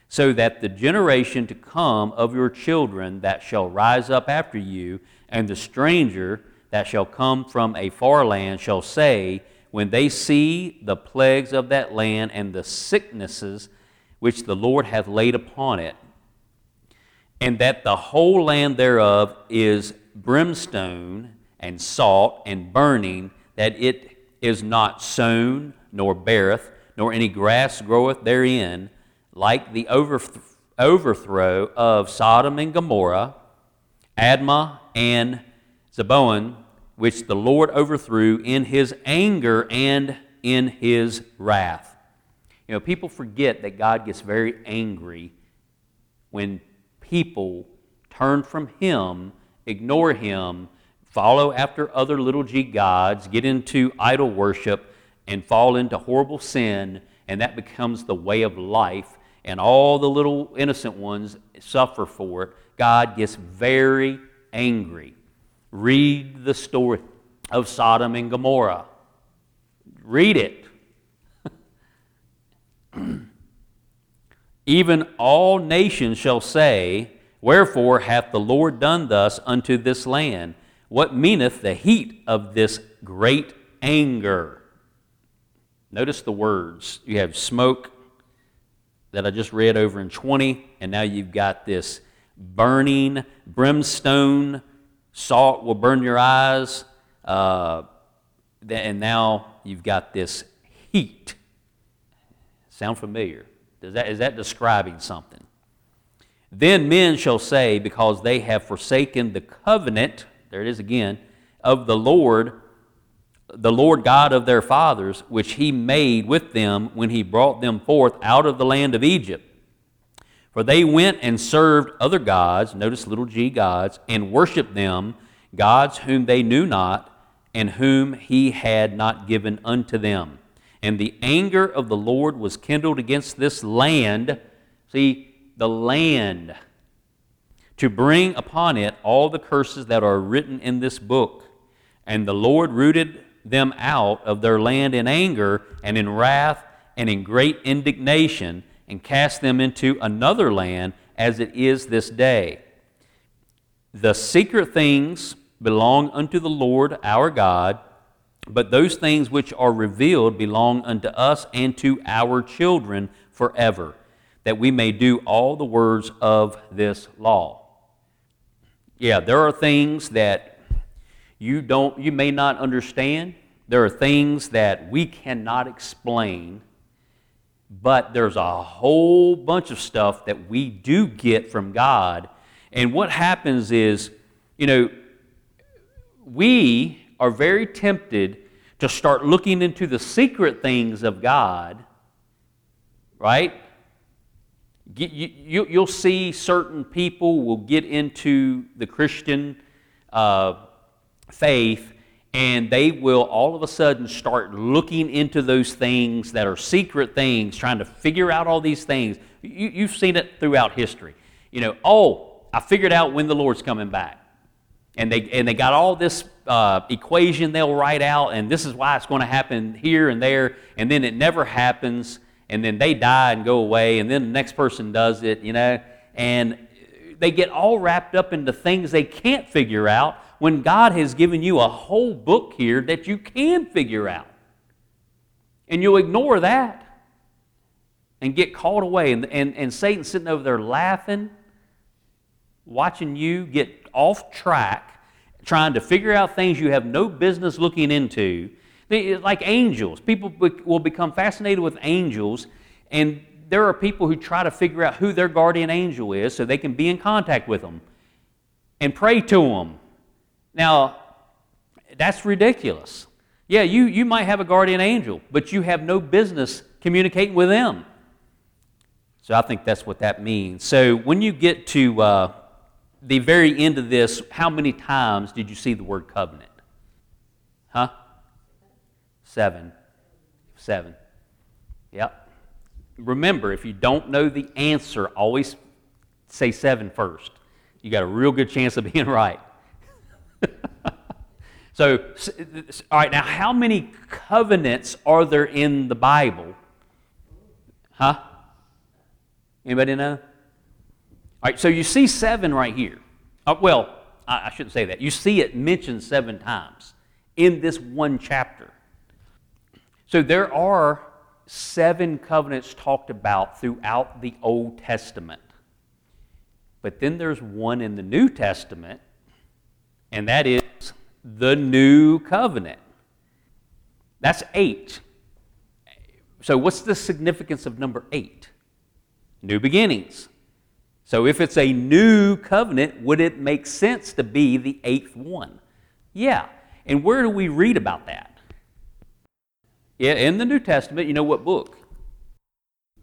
so 0.08 0.32
that 0.32 0.60
the 0.60 0.68
generation 0.68 1.46
to 1.46 1.54
come 1.54 2.12
of 2.12 2.34
your 2.34 2.48
children 2.48 3.20
that 3.20 3.42
shall 3.42 3.68
rise 3.68 4.10
up 4.10 4.28
after 4.28 4.58
you, 4.58 5.00
and 5.28 5.48
the 5.48 5.56
stranger 5.56 6.44
that 6.76 6.86
shall 6.86 7.06
come 7.06 7.42
from 7.42 7.74
a 7.74 7.88
far 7.88 8.22
land 8.26 8.60
shall 8.60 8.82
say, 8.82 9.42
when 9.70 9.88
they 9.88 10.10
see 10.10 10.78
the 10.82 10.94
plagues 10.94 11.54
of 11.54 11.70
that 11.70 11.94
land 11.94 12.30
and 12.34 12.52
the 12.52 12.62
sicknesses 12.62 13.70
which 14.18 14.42
the 14.42 14.54
Lord 14.54 14.84
hath 14.84 15.08
laid 15.08 15.34
upon 15.34 15.78
it, 15.78 15.96
and 17.40 17.58
that 17.60 17.82
the 17.82 17.96
whole 17.96 18.44
land 18.44 18.76
thereof 18.76 19.34
is 19.48 19.94
brimstone 20.14 21.32
and 21.58 21.80
salt 21.80 22.42
and 22.44 22.74
burning, 22.74 23.30
that 23.54 23.74
it 23.80 24.18
is 24.42 24.62
not 24.62 25.00
sown, 25.00 25.72
nor 25.90 26.14
beareth, 26.14 26.70
nor 26.94 27.10
any 27.10 27.28
grass 27.28 27.80
groweth 27.80 28.22
therein, 28.22 28.90
like 29.32 29.72
the 29.72 29.88
overthrow 29.88 31.70
of 31.74 32.10
Sodom 32.10 32.58
and 32.58 32.74
Gomorrah, 32.74 33.34
Admah 34.18 34.80
and 34.94 35.40
Zeboim, 35.96 36.56
which 36.96 37.26
the 37.26 37.36
Lord 37.36 37.70
overthrew 37.70 38.40
in 38.44 38.64
his 38.64 38.94
anger 39.04 39.66
and 39.70 40.16
in 40.42 40.68
his 40.68 41.22
wrath. 41.38 41.96
You 42.66 42.74
know, 42.74 42.80
people 42.80 43.08
forget 43.08 43.62
that 43.62 43.78
God 43.78 44.06
gets 44.06 44.20
very 44.20 44.54
angry 44.64 45.32
when 46.30 46.60
people 47.00 47.66
turn 48.10 48.42
from 48.42 48.68
him, 48.80 49.32
ignore 49.66 50.12
him, 50.12 50.68
follow 51.04 51.52
after 51.52 51.94
other 51.96 52.20
little 52.20 52.42
g 52.42 52.62
gods, 52.62 53.28
get 53.28 53.44
into 53.44 53.92
idol 53.98 54.30
worship, 54.30 54.94
and 55.26 55.44
fall 55.44 55.76
into 55.76 55.96
horrible 55.98 56.38
sin, 56.38 57.00
and 57.28 57.40
that 57.40 57.56
becomes 57.56 58.04
the 58.04 58.14
way 58.14 58.42
of 58.42 58.58
life, 58.58 59.18
and 59.44 59.60
all 59.60 59.98
the 59.98 60.10
little 60.10 60.54
innocent 60.56 60.94
ones 60.94 61.36
suffer 61.60 62.06
for 62.06 62.42
it. 62.42 62.50
God 62.76 63.16
gets 63.16 63.34
very 63.34 64.20
angry. 64.52 65.15
Read 65.70 66.44
the 66.44 66.54
story 66.54 67.00
of 67.50 67.68
Sodom 67.68 68.14
and 68.14 68.30
Gomorrah. 68.30 68.84
Read 70.02 70.36
it. 70.36 70.64
Even 74.66 75.02
all 75.18 75.58
nations 75.58 76.18
shall 76.18 76.40
say, 76.40 77.10
Wherefore 77.40 78.00
hath 78.00 78.32
the 78.32 78.40
Lord 78.40 78.80
done 78.80 79.08
thus 79.08 79.38
unto 79.46 79.76
this 79.76 80.06
land? 80.06 80.54
What 80.88 81.14
meaneth 81.14 81.62
the 81.62 81.74
heat 81.74 82.22
of 82.26 82.54
this 82.54 82.80
great 83.04 83.54
anger? 83.82 84.62
Notice 85.92 86.22
the 86.22 86.32
words. 86.32 87.00
You 87.04 87.18
have 87.18 87.36
smoke 87.36 87.90
that 89.12 89.26
I 89.26 89.30
just 89.30 89.52
read 89.52 89.76
over 89.76 90.00
in 90.00 90.08
20, 90.08 90.64
and 90.80 90.90
now 90.90 91.02
you've 91.02 91.32
got 91.32 91.64
this 91.66 92.00
burning 92.36 93.24
brimstone. 93.46 94.62
Salt 95.18 95.64
will 95.64 95.74
burn 95.74 96.02
your 96.02 96.18
eyes. 96.18 96.84
Uh, 97.24 97.84
and 98.68 99.00
now 99.00 99.46
you've 99.64 99.82
got 99.82 100.12
this 100.12 100.44
heat. 100.92 101.34
Sound 102.68 102.98
familiar? 102.98 103.46
Does 103.80 103.94
that, 103.94 104.08
is 104.08 104.18
that 104.18 104.36
describing 104.36 104.98
something? 104.98 105.42
Then 106.52 106.90
men 106.90 107.16
shall 107.16 107.38
say, 107.38 107.78
because 107.78 108.22
they 108.22 108.40
have 108.40 108.64
forsaken 108.64 109.32
the 109.32 109.40
covenant, 109.40 110.26
there 110.50 110.60
it 110.60 110.68
is 110.68 110.78
again, 110.78 111.18
of 111.64 111.86
the 111.86 111.96
Lord, 111.96 112.60
the 113.48 113.72
Lord 113.72 114.04
God 114.04 114.34
of 114.34 114.44
their 114.44 114.60
fathers, 114.60 115.20
which 115.30 115.52
he 115.52 115.72
made 115.72 116.26
with 116.26 116.52
them 116.52 116.90
when 116.92 117.08
he 117.08 117.22
brought 117.22 117.62
them 117.62 117.80
forth 117.80 118.12
out 118.22 118.44
of 118.44 118.58
the 118.58 118.66
land 118.66 118.94
of 118.94 119.02
Egypt. 119.02 119.44
For 120.56 120.62
they 120.62 120.84
went 120.84 121.18
and 121.20 121.38
served 121.38 121.90
other 122.00 122.18
gods, 122.18 122.74
notice 122.74 123.06
little 123.06 123.26
g 123.26 123.50
gods, 123.50 124.00
and 124.08 124.32
worshiped 124.32 124.72
them, 124.72 125.14
gods 125.54 125.98
whom 125.98 126.24
they 126.24 126.42
knew 126.42 126.64
not, 126.64 127.14
and 127.52 127.72
whom 127.72 128.14
he 128.14 128.52
had 128.52 128.96
not 128.96 129.28
given 129.28 129.60
unto 129.66 129.98
them. 129.98 130.38
And 130.82 130.98
the 130.98 131.14
anger 131.20 131.66
of 131.66 131.90
the 131.90 131.96
Lord 131.96 132.38
was 132.38 132.56
kindled 132.56 132.98
against 132.98 133.36
this 133.36 133.62
land. 133.62 134.40
See, 134.90 135.34
the 135.58 135.68
land. 135.68 136.54
To 137.76 137.90
bring 137.90 138.34
upon 138.34 138.78
it 138.78 138.94
all 139.02 139.28
the 139.28 139.38
curses 139.38 139.84
that 139.88 140.02
are 140.02 140.18
written 140.18 140.60
in 140.60 140.80
this 140.80 140.98
book. 140.98 141.44
And 142.06 142.26
the 142.26 142.32
Lord 142.32 142.70
rooted 142.70 143.22
them 143.44 143.74
out 143.76 144.24
of 144.24 144.40
their 144.40 144.58
land 144.58 144.94
in 144.94 145.06
anger 145.06 145.60
and 145.84 145.98
in 145.98 146.08
wrath 146.08 146.64
and 146.96 147.10
in 147.10 147.24
great 147.24 147.58
indignation 147.62 148.62
and 148.88 149.02
cast 149.02 149.40
them 149.40 149.60
into 149.60 149.98
another 150.00 150.52
land 150.52 150.92
as 151.16 151.40
it 151.40 151.54
is 151.54 151.86
this 151.86 152.10
day. 152.10 152.60
The 153.92 154.12
secret 154.12 154.74
things 154.74 155.34
belong 155.60 156.10
unto 156.10 156.38
the 156.38 156.50
Lord 156.50 156.98
our 157.02 157.30
God, 157.30 157.78
but 158.46 158.70
those 158.70 158.96
things 158.96 159.30
which 159.30 159.52
are 159.54 159.72
revealed 159.72 160.38
belong 160.38 160.84
unto 160.84 161.08
us 161.08 161.46
and 161.52 161.76
to 161.78 162.00
our 162.06 162.42
children 162.42 163.08
forever, 163.30 163.94
that 164.44 164.58
we 164.58 164.70
may 164.70 164.92
do 164.92 165.18
all 165.18 165.56
the 165.56 165.64
words 165.64 166.12
of 166.20 166.60
this 166.70 167.08
law. 167.18 167.66
Yeah, 168.98 169.20
there 169.20 169.40
are 169.40 169.52
things 169.52 170.10
that 170.10 170.58
you 171.38 171.60
don't 171.60 171.98
you 171.98 172.12
may 172.12 172.30
not 172.30 172.58
understand. 172.58 173.34
There 173.68 173.84
are 173.84 173.90
things 173.90 174.50
that 174.50 174.90
we 174.90 175.06
cannot 175.06 175.66
explain, 175.66 176.62
but 177.70 178.14
there's 178.14 178.36
a 178.36 178.62
whole 178.62 179.34
bunch 179.34 179.70
of 179.70 179.80
stuff 179.80 180.24
that 180.26 180.48
we 180.48 180.70
do 180.70 181.06
get 181.06 181.50
from 181.50 181.72
God. 181.72 182.28
And 182.72 182.92
what 182.92 183.10
happens 183.10 183.72
is, 183.72 184.10
you 184.56 184.66
know, 184.66 184.90
we 186.24 187.02
are 187.18 187.30
very 187.30 187.66
tempted 187.66 188.38
to 188.78 188.88
start 188.88 189.24
looking 189.24 189.62
into 189.62 189.86
the 189.86 189.98
secret 189.98 190.62
things 190.62 191.02
of 191.02 191.22
God, 191.22 191.84
right? 193.18 193.54
You, 194.94 195.66
will 195.68 195.86
see 195.86 196.32
certain 196.32 196.84
people 196.84 197.42
will 197.42 197.56
get 197.56 197.84
into 197.84 198.64
the 198.76 198.86
Christian 198.86 199.60
uh, 200.12 200.66
faith 201.30 201.92
and 202.36 202.68
they 202.68 202.90
will 202.90 203.22
all 203.22 203.56
of 203.56 203.62
a 203.62 203.66
sudden 203.66 204.06
start 204.06 204.52
looking 204.52 205.08
into 205.08 205.40
those 205.40 205.72
things 205.72 206.32
that 206.32 206.46
are 206.46 206.54
secret 206.54 207.14
things, 207.14 207.56
trying 207.56 207.78
to 207.78 207.84
figure 207.86 208.30
out 208.30 208.46
all 208.46 208.60
these 208.60 208.84
things. 208.84 209.16
You, 209.40 209.88
have 209.88 209.96
seen 209.96 210.16
it 210.16 210.38
throughout 210.38 210.72
history. 210.72 211.14
You 211.50 211.62
know, 211.62 211.76
oh, 211.82 212.42
I 212.52 212.60
figured 212.60 212.92
out 212.92 213.14
when 213.14 213.26
the 213.26 213.34
Lord's 213.34 213.62
coming 213.62 213.88
back 213.88 214.22
and 214.98 215.10
they, 215.10 215.30
and 215.30 215.48
they 215.48 215.54
got 215.54 215.72
all 215.72 215.96
this 215.96 216.24
uh, 216.46 216.80
equation 216.90 217.52
they'll 217.52 217.74
write 217.74 218.02
out, 218.02 218.34
and 218.34 218.50
this 218.50 218.66
is 218.66 218.74
why 218.74 218.96
it's 218.96 219.06
going 219.06 219.22
to 219.22 219.26
happen 219.26 219.72
here 219.72 220.10
and 220.10 220.22
there, 220.22 220.56
and 220.76 220.90
then 220.90 221.04
it 221.04 221.14
never 221.14 221.42
happens, 221.42 222.18
and 222.50 222.62
then 222.62 222.76
they 222.76 222.92
die 222.92 223.32
and 223.32 223.46
go 223.46 223.60
away, 223.60 223.98
and 223.98 224.10
then 224.10 224.24
the 224.24 224.28
next 224.28 224.56
person 224.56 224.92
does 224.92 225.22
it, 225.22 225.40
you 225.40 225.54
know, 225.54 225.80
and 226.14 226.58
they 227.18 227.30
get 227.30 227.48
all 227.48 227.78
wrapped 227.78 228.14
up 228.14 228.34
into 228.34 228.52
things 228.52 228.90
they 228.90 229.04
can't 229.04 229.48
figure 229.48 229.88
out 229.88 230.18
when 230.38 230.62
God 230.62 230.92
has 230.92 231.14
given 231.14 231.42
you 231.42 231.60
a 231.60 231.68
whole 231.68 232.14
book 232.14 232.54
here 232.56 232.80
that 232.82 233.06
you 233.06 233.18
can 233.18 233.66
figure 233.66 234.08
out. 234.08 234.28
And 235.68 235.82
you'll 235.82 235.96
ignore 235.96 236.40
that 236.40 236.82
and 238.20 238.34
get 238.34 238.54
caught 238.54 238.82
away, 238.82 239.12
and, 239.12 239.26
and, 239.26 239.56
and 239.56 239.72
Satan's 239.72 240.08
sitting 240.08 240.28
over 240.28 240.42
there 240.42 240.60
laughing, 240.60 241.30
watching 242.64 243.16
you 243.16 243.46
get 243.46 243.88
off 243.92 244.30
track 244.30 244.96
trying 245.46 245.74
to 245.74 245.80
figure 245.80 246.12
out 246.12 246.34
things 246.34 246.58
you 246.60 246.72
have 246.72 246.84
no 246.84 247.08
business 247.08 247.58
looking 247.58 247.90
into. 247.90 248.50
Like 248.90 249.46
angels. 249.46 250.00
People 250.00 250.32
will 250.64 250.78
become 250.78 251.12
fascinated 251.12 251.60
with 251.60 251.78
angels, 251.82 252.46
and 252.90 253.24
there 253.48 253.64
are 253.64 253.72
people 253.72 254.06
who 254.08 254.16
try 254.16 254.42
to 254.42 254.50
figure 254.50 254.82
out 254.82 254.96
who 254.96 255.12
their 255.12 255.28
guardian 255.28 255.70
angel 255.70 256.12
is 256.12 256.34
so 256.34 256.44
they 256.44 256.58
can 256.58 256.74
be 256.74 256.88
in 256.88 256.98
contact 256.98 257.48
with 257.48 257.62
them 257.62 257.80
and 258.80 258.94
pray 258.94 259.20
to 259.20 259.40
them. 259.40 259.78
Now, 260.56 260.96
that's 261.98 262.24
ridiculous. 262.24 263.06
Yeah, 263.46 263.62
you, 263.62 263.84
you 263.84 264.06
might 264.06 264.24
have 264.24 264.40
a 264.40 264.44
guardian 264.44 264.80
angel, 264.80 265.20
but 265.30 265.52
you 265.52 265.60
have 265.62 265.82
no 265.82 266.00
business 266.00 266.62
communicating 266.80 267.34
with 267.34 267.50
them. 267.50 267.84
So 269.22 269.34
I 269.34 269.42
think 269.42 269.64
that's 269.64 269.84
what 269.84 269.98
that 269.98 270.22
means. 270.22 270.64
So 270.64 270.96
when 270.96 271.20
you 271.20 271.32
get 271.32 271.66
to 271.68 272.00
uh, 272.00 272.32
the 273.02 273.18
very 273.18 273.56
end 273.58 273.76
of 273.76 273.90
this, 273.90 274.22
how 274.30 274.48
many 274.48 274.72
times 274.72 275.30
did 275.30 275.50
you 275.50 275.56
see 275.56 275.74
the 275.74 275.84
word 275.84 276.08
covenant? 276.08 276.50
Huh? 277.68 277.90
Seven. 279.24 279.72
Seven. 280.56 280.94
Yep. 281.92 282.30
Remember, 282.98 283.52
if 283.52 283.64
you 283.66 283.74
don't 283.74 284.08
know 284.08 284.30
the 284.30 284.48
answer, 284.56 285.08
always 285.08 285.54
say 286.28 286.50
seven 286.50 286.88
first. 286.88 287.30
You 287.82 287.90
got 287.90 288.02
a 288.02 288.06
real 288.06 288.32
good 288.32 288.48
chance 288.48 288.78
of 288.78 288.90
being 288.90 289.06
right. 289.06 289.40
So, 291.76 291.98
all 292.90 293.00
right, 293.00 293.12
now 293.12 293.22
how 293.22 293.52
many 293.52 293.92
covenants 294.08 294.96
are 295.04 295.26
there 295.26 295.44
in 295.44 295.88
the 295.88 295.94
Bible? 295.94 296.54
Huh? 297.90 298.18
Anybody 299.62 299.94
know? 299.94 300.12
All 300.12 300.20
right, 301.42 301.60
so 301.60 301.68
you 301.68 301.82
see 301.82 302.06
seven 302.06 302.54
right 302.54 302.74
here. 302.74 302.98
Uh, 303.46 303.56
well, 303.60 303.94
I, 304.26 304.46
I 304.46 304.50
shouldn't 304.54 304.72
say 304.72 304.86
that. 304.86 305.02
You 305.02 305.10
see 305.10 305.42
it 305.42 305.54
mentioned 305.54 306.02
seven 306.02 306.38
times 306.38 306.94
in 307.36 307.60
this 307.60 307.78
one 307.78 308.18
chapter. 308.18 308.72
So 310.06 310.22
there 310.22 310.50
are 310.54 311.02
seven 311.44 312.16
covenants 312.16 312.72
talked 312.72 313.10
about 313.10 313.60
throughout 313.60 314.22
the 314.22 314.32
Old 314.40 314.78
Testament. 314.78 315.42
But 316.80 317.00
then 317.00 317.18
there's 317.18 317.42
one 317.42 317.82
in 317.82 317.96
the 317.96 318.02
New 318.02 318.30
Testament, 318.30 319.02
and 320.10 320.26
that 320.26 320.46
is 320.46 320.62
the 321.26 321.56
New 321.56 322.20
Covenant. 322.20 322.78
That's 324.20 324.42
eight. 324.54 325.00
So, 326.40 326.56
what's 326.56 326.82
the 326.82 326.94
significance 326.94 327.66
of 327.66 327.78
number 327.78 328.04
eight? 328.12 328.50
New 329.42 329.58
beginnings. 329.58 330.28
So, 331.04 331.26
if 331.26 331.40
it's 331.40 331.56
a 331.56 331.72
new 331.72 332.36
covenant, 332.36 333.02
would 333.02 333.20
it 333.20 333.38
make 333.38 333.66
sense 333.66 334.12
to 334.14 334.24
be 334.24 334.56
the 334.56 334.80
eighth 334.84 335.16
one? 335.16 335.60
Yeah. 336.12 336.46
And 336.86 337.02
where 337.02 337.22
do 337.22 337.28
we 337.28 337.48
read 337.48 337.76
about 337.76 338.06
that? 338.06 338.38
Yeah, 339.98 340.12
in 340.12 340.38
the 340.38 340.44
New 340.44 340.60
Testament, 340.60 341.08
you 341.08 341.14
know 341.14 341.24
what 341.24 341.44
book? 341.44 341.78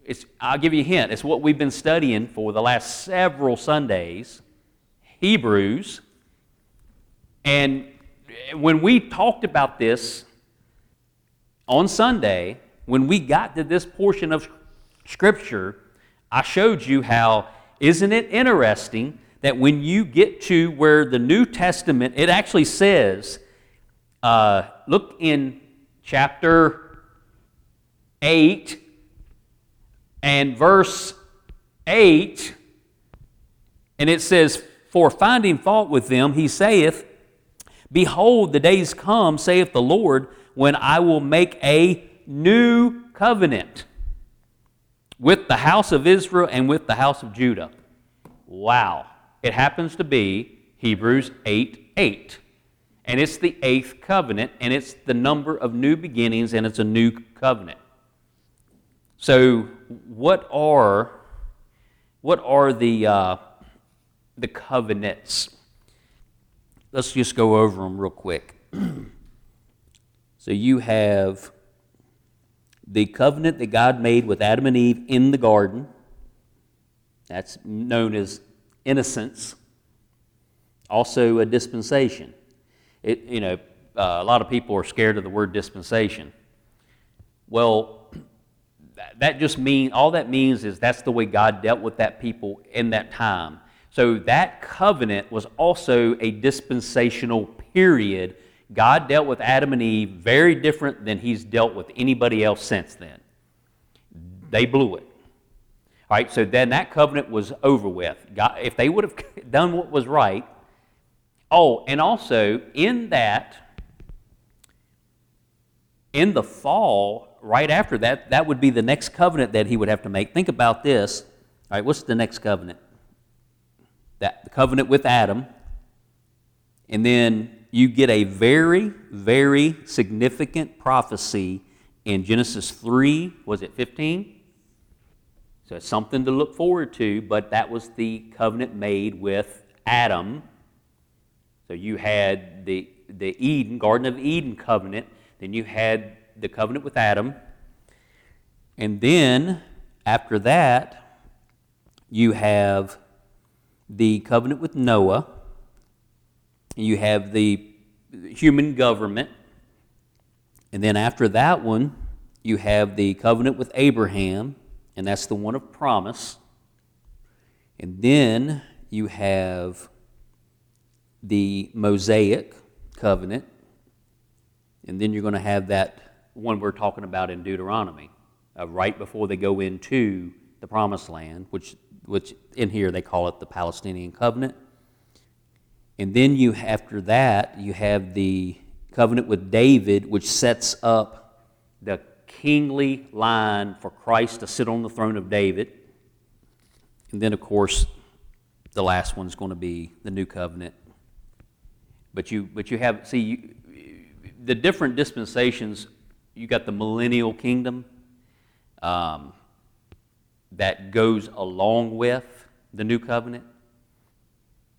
It's, 0.06 0.26
I'll 0.40 0.58
give 0.58 0.74
you 0.74 0.82
a 0.82 0.86
hint. 0.86 1.12
It's 1.12 1.24
what 1.24 1.42
we've 1.42 1.58
been 1.58 1.72
studying 1.72 2.28
for 2.28 2.54
the 2.54 2.62
last 2.62 3.04
several 3.04 3.58
Sundays 3.58 4.42
Hebrews. 5.20 6.02
And 7.46 7.88
when 8.54 8.82
we 8.82 9.00
talked 9.00 9.44
about 9.44 9.80
this 9.80 10.26
on 11.68 11.88
Sunday, 11.88 12.60
when 12.86 13.08
we 13.08 13.20
got 13.20 13.56
to 13.56 13.64
this 13.64 13.86
portion 13.86 14.32
of 14.32 14.48
Scripture, 15.06 15.80
I 16.32 16.42
showed 16.42 16.86
you 16.86 17.02
how, 17.02 17.48
isn't 17.80 18.12
it 18.12 18.30
interesting 18.32 19.20
that 19.42 19.58
when 19.58 19.82
you 19.84 20.06
get 20.06 20.42
to 20.42 20.72
where 20.72 21.06
the 21.06 21.20
New 21.20 21.46
Testament, 21.46 22.14
it 22.18 22.30
actually 22.30 22.66
says, 22.66 23.40
uh, 24.22 24.64
look 24.88 25.16
in 25.20 25.60
chapter 26.02 27.00
8 28.22 28.80
and 30.22 30.58
verse 30.58 31.14
8, 31.86 32.56
and 34.00 34.10
it 34.10 34.22
says, 34.22 34.64
For 34.90 35.10
finding 35.10 35.58
fault 35.58 35.90
with 35.90 36.08
them, 36.08 36.34
he 36.34 36.48
saith, 36.48 37.06
Behold, 37.94 38.52
the 38.52 38.60
days 38.60 38.94
come, 38.94 39.38
saith 39.38 39.72
the 39.72 39.82
Lord, 39.82 40.28
when 40.56 40.76
I 40.76 41.00
will 41.00 41.22
make 41.22 41.58
a 41.64 42.10
new 42.28 43.10
covenant 43.12 43.86
with 45.20 45.48
the 45.48 45.58
house 45.58 45.94
of 45.94 46.06
Israel 46.06 46.50
and 46.52 46.68
with 46.68 46.88
the 46.88 46.96
house 46.96 47.24
of 47.24 47.32
Judah. 47.32 47.72
Wow. 48.48 49.06
It 49.42 49.54
happens 49.54 49.96
to 49.96 50.04
be 50.04 50.60
Hebrews 50.78 51.32
8 51.46 51.94
8. 51.96 52.40
And 53.06 53.20
it's 53.20 53.38
the 53.38 53.58
eighth 53.62 53.96
covenant, 54.02 54.52
and 54.62 54.74
it's 54.74 54.94
the 54.94 55.14
number 55.14 55.58
of 55.58 55.74
new 55.74 55.98
beginnings, 55.98 56.54
and 56.54 56.66
it's 56.66 56.80
a 56.80 56.86
new 56.86 57.12
covenant. 57.36 57.80
So, 59.18 59.68
what 60.08 60.48
are 60.52 61.12
what 62.22 62.42
are 62.46 62.72
the 62.72 63.08
uh, 63.08 63.38
the 64.38 64.48
covenants? 64.48 65.53
Let's 66.94 67.12
just 67.12 67.34
go 67.34 67.58
over 67.58 67.82
them 67.82 68.00
real 68.00 68.12
quick. 68.12 68.56
so 70.38 70.52
you 70.52 70.78
have 70.78 71.52
the 72.88 73.08
covenant 73.08 73.58
that 73.58 73.72
God 73.72 74.00
made 74.00 74.28
with 74.28 74.44
Adam 74.44 74.68
and 74.68 74.78
Eve 74.78 75.04
in 75.08 75.32
the 75.32 75.40
garden. 75.40 75.88
That's 77.28 77.58
known 77.66 78.14
as 78.14 78.42
innocence. 78.86 79.56
Also, 80.88 81.40
a 81.40 81.48
dispensation. 81.48 82.36
It, 83.02 83.24
you 83.24 83.42
know, 83.42 83.54
uh, 83.98 84.20
a 84.22 84.24
lot 84.24 84.44
of 84.44 84.50
people 84.50 84.76
are 84.76 84.84
scared 84.84 85.18
of 85.18 85.24
the 85.24 85.32
word 85.32 85.52
dispensation. 85.52 86.32
Well, 87.50 88.14
that 89.18 89.40
just 89.40 89.58
means 89.58 89.94
all 89.94 90.12
that 90.12 90.30
means 90.30 90.64
is 90.64 90.78
that's 90.78 91.02
the 91.02 91.12
way 91.12 91.26
God 91.26 91.64
dealt 91.64 91.80
with 91.80 91.98
that 91.98 92.22
people 92.22 92.62
in 92.72 92.92
that 92.92 93.12
time. 93.12 93.62
So 93.94 94.16
that 94.16 94.60
covenant 94.64 95.32
was 95.32 95.46
also 95.56 96.18
a 96.20 96.32
dispensational 96.32 97.46
period. 97.76 98.36
God 98.74 99.08
dealt 99.08 99.28
with 99.28 99.40
Adam 99.40 99.72
and 99.72 99.84
Eve 99.84 100.10
very 100.10 100.56
different 100.56 101.06
than 101.06 101.20
he's 101.20 101.44
dealt 101.44 101.76
with 101.76 101.92
anybody 101.96 102.44
else 102.44 102.64
since 102.64 102.96
then. 102.96 103.20
They 104.50 104.66
blew 104.66 104.96
it. 104.96 105.04
All 106.10 106.18
right, 106.18 106.34
so 106.34 106.44
then 106.44 106.70
that 106.70 106.90
covenant 106.90 107.30
was 107.30 107.54
over 107.62 107.88
with. 107.88 108.18
God, 108.34 108.58
if 108.64 108.76
they 108.76 108.90
would 108.90 109.04
have 109.04 109.16
done 109.52 109.74
what 109.74 109.92
was 109.92 110.08
right, 110.08 110.48
oh, 111.52 111.86
and 111.88 112.02
also 112.02 112.62
in 112.74 113.10
that, 113.10 113.78
in 116.14 116.34
the 116.34 116.42
fall, 116.42 117.38
right 117.44 117.70
after 117.70 118.00
that, 118.00 118.32
that 118.32 118.48
would 118.48 118.60
be 118.60 118.72
the 118.72 118.82
next 118.82 119.10
covenant 119.10 119.54
that 119.54 119.68
he 119.68 119.78
would 119.78 119.88
have 119.88 120.02
to 120.02 120.10
make. 120.10 120.34
Think 120.34 120.48
about 120.48 120.84
this. 120.84 121.22
All 121.70 121.78
right, 121.78 121.86
what's 121.86 122.02
the 122.02 122.16
next 122.16 122.40
covenant? 122.40 122.80
That 124.24 124.46
the 124.46 124.50
covenant 124.50 124.88
with 124.88 125.06
Adam. 125.06 125.48
And 126.88 127.06
then 127.06 127.66
you 127.72 127.90
get 127.90 128.10
a 128.10 128.24
very, 128.24 128.88
very 129.12 129.76
significant 129.84 130.80
prophecy 130.80 131.62
in 132.06 132.24
Genesis 132.24 132.72
3, 132.72 133.34
was 133.46 133.62
it 133.62 133.74
15? 133.74 134.40
So 135.68 135.76
it's 135.76 135.86
something 135.86 136.24
to 136.24 136.32
look 136.32 136.56
forward 136.56 136.94
to, 136.94 137.22
but 137.24 137.52
that 137.52 137.70
was 137.70 137.90
the 137.98 138.20
covenant 138.34 138.74
made 138.74 139.20
with 139.20 139.66
Adam. 139.86 140.44
So 141.68 141.74
you 141.74 141.98
had 141.98 142.66
the, 142.66 142.90
the 143.10 143.36
Eden, 143.46 143.78
Garden 143.78 144.06
of 144.06 144.18
Eden 144.18 144.56
covenant, 144.56 145.06
then 145.40 145.52
you 145.52 145.66
had 145.66 146.16
the 146.40 146.48
covenant 146.48 146.86
with 146.86 146.96
Adam. 146.96 147.36
And 148.78 149.02
then, 149.02 149.62
after 150.06 150.40
that, 150.40 151.20
you 152.10 152.32
have 152.32 152.98
the 153.90 154.20
covenant 154.20 154.62
with 154.62 154.76
Noah. 154.76 155.28
You 156.76 156.98
have 156.98 157.34
the 157.34 157.74
human 158.12 158.76
government. 158.76 159.30
And 160.72 160.84
then, 160.84 160.96
after 160.96 161.28
that 161.30 161.64
one, 161.64 161.96
you 162.44 162.58
have 162.58 162.96
the 162.96 163.14
covenant 163.14 163.58
with 163.58 163.72
Abraham, 163.76 164.56
and 164.96 165.08
that's 165.08 165.28
the 165.28 165.36
one 165.36 165.56
of 165.56 165.72
promise. 165.72 166.38
And 167.80 168.02
then 168.02 168.62
you 168.90 169.08
have 169.08 169.90
the 171.22 171.72
Mosaic 171.74 172.56
covenant. 172.98 173.46
And 174.88 175.00
then 175.00 175.14
you're 175.14 175.22
going 175.22 175.34
to 175.36 175.40
have 175.40 175.68
that 175.68 176.00
one 176.34 176.60
we're 176.60 176.72
talking 176.72 177.04
about 177.04 177.30
in 177.30 177.44
Deuteronomy, 177.44 178.10
uh, 178.60 178.68
right 178.68 178.98
before 178.98 179.28
they 179.28 179.38
go 179.38 179.60
into 179.60 180.34
the 180.60 180.68
promised 180.68 181.10
land, 181.10 181.46
which, 181.52 181.76
which 182.06 182.36
in 182.56 182.70
here 182.70 182.92
they 182.92 183.02
call 183.02 183.28
it 183.28 183.40
the 183.40 183.46
Palestinian 183.46 184.12
covenant. 184.12 184.56
And 186.00 186.14
then 186.14 186.36
you, 186.36 186.54
after 186.54 187.02
that, 187.02 187.60
you 187.60 187.74
have 187.74 188.14
the 188.14 188.58
covenant 188.92 189.28
with 189.28 189.52
David, 189.52 190.10
which 190.10 190.30
sets 190.30 190.76
up 190.84 191.48
the 191.82 192.00
kingly 192.28 193.08
line 193.12 193.76
for 193.80 193.90
Christ 193.90 194.40
to 194.40 194.48
sit 194.48 194.68
on 194.68 194.82
the 194.82 194.90
throne 194.90 195.18
of 195.18 195.30
David. 195.30 195.72
And 197.12 197.22
then, 197.22 197.32
of 197.34 197.40
course, 197.40 197.86
the 198.74 198.84
last 198.84 199.16
one's 199.16 199.36
going 199.36 199.50
to 199.50 199.56
be 199.56 199.92
the 200.04 200.12
new 200.12 200.26
covenant. 200.26 200.74
But 202.14 202.32
you, 202.32 202.44
but 202.54 202.72
you 202.72 202.78
have, 202.80 203.08
see, 203.08 203.20
you, 203.20 203.56
the 204.44 204.56
different 204.56 204.96
dispensations 204.96 205.88
you 206.36 206.48
got 206.48 206.66
the 206.66 206.72
millennial 206.72 207.34
kingdom 207.34 207.86
um, 208.82 209.34
that 210.58 210.92
goes 210.92 211.30
along 211.36 211.98
with 211.98 212.48
the 212.74 212.84
new 212.84 213.00
covenant. 213.00 213.44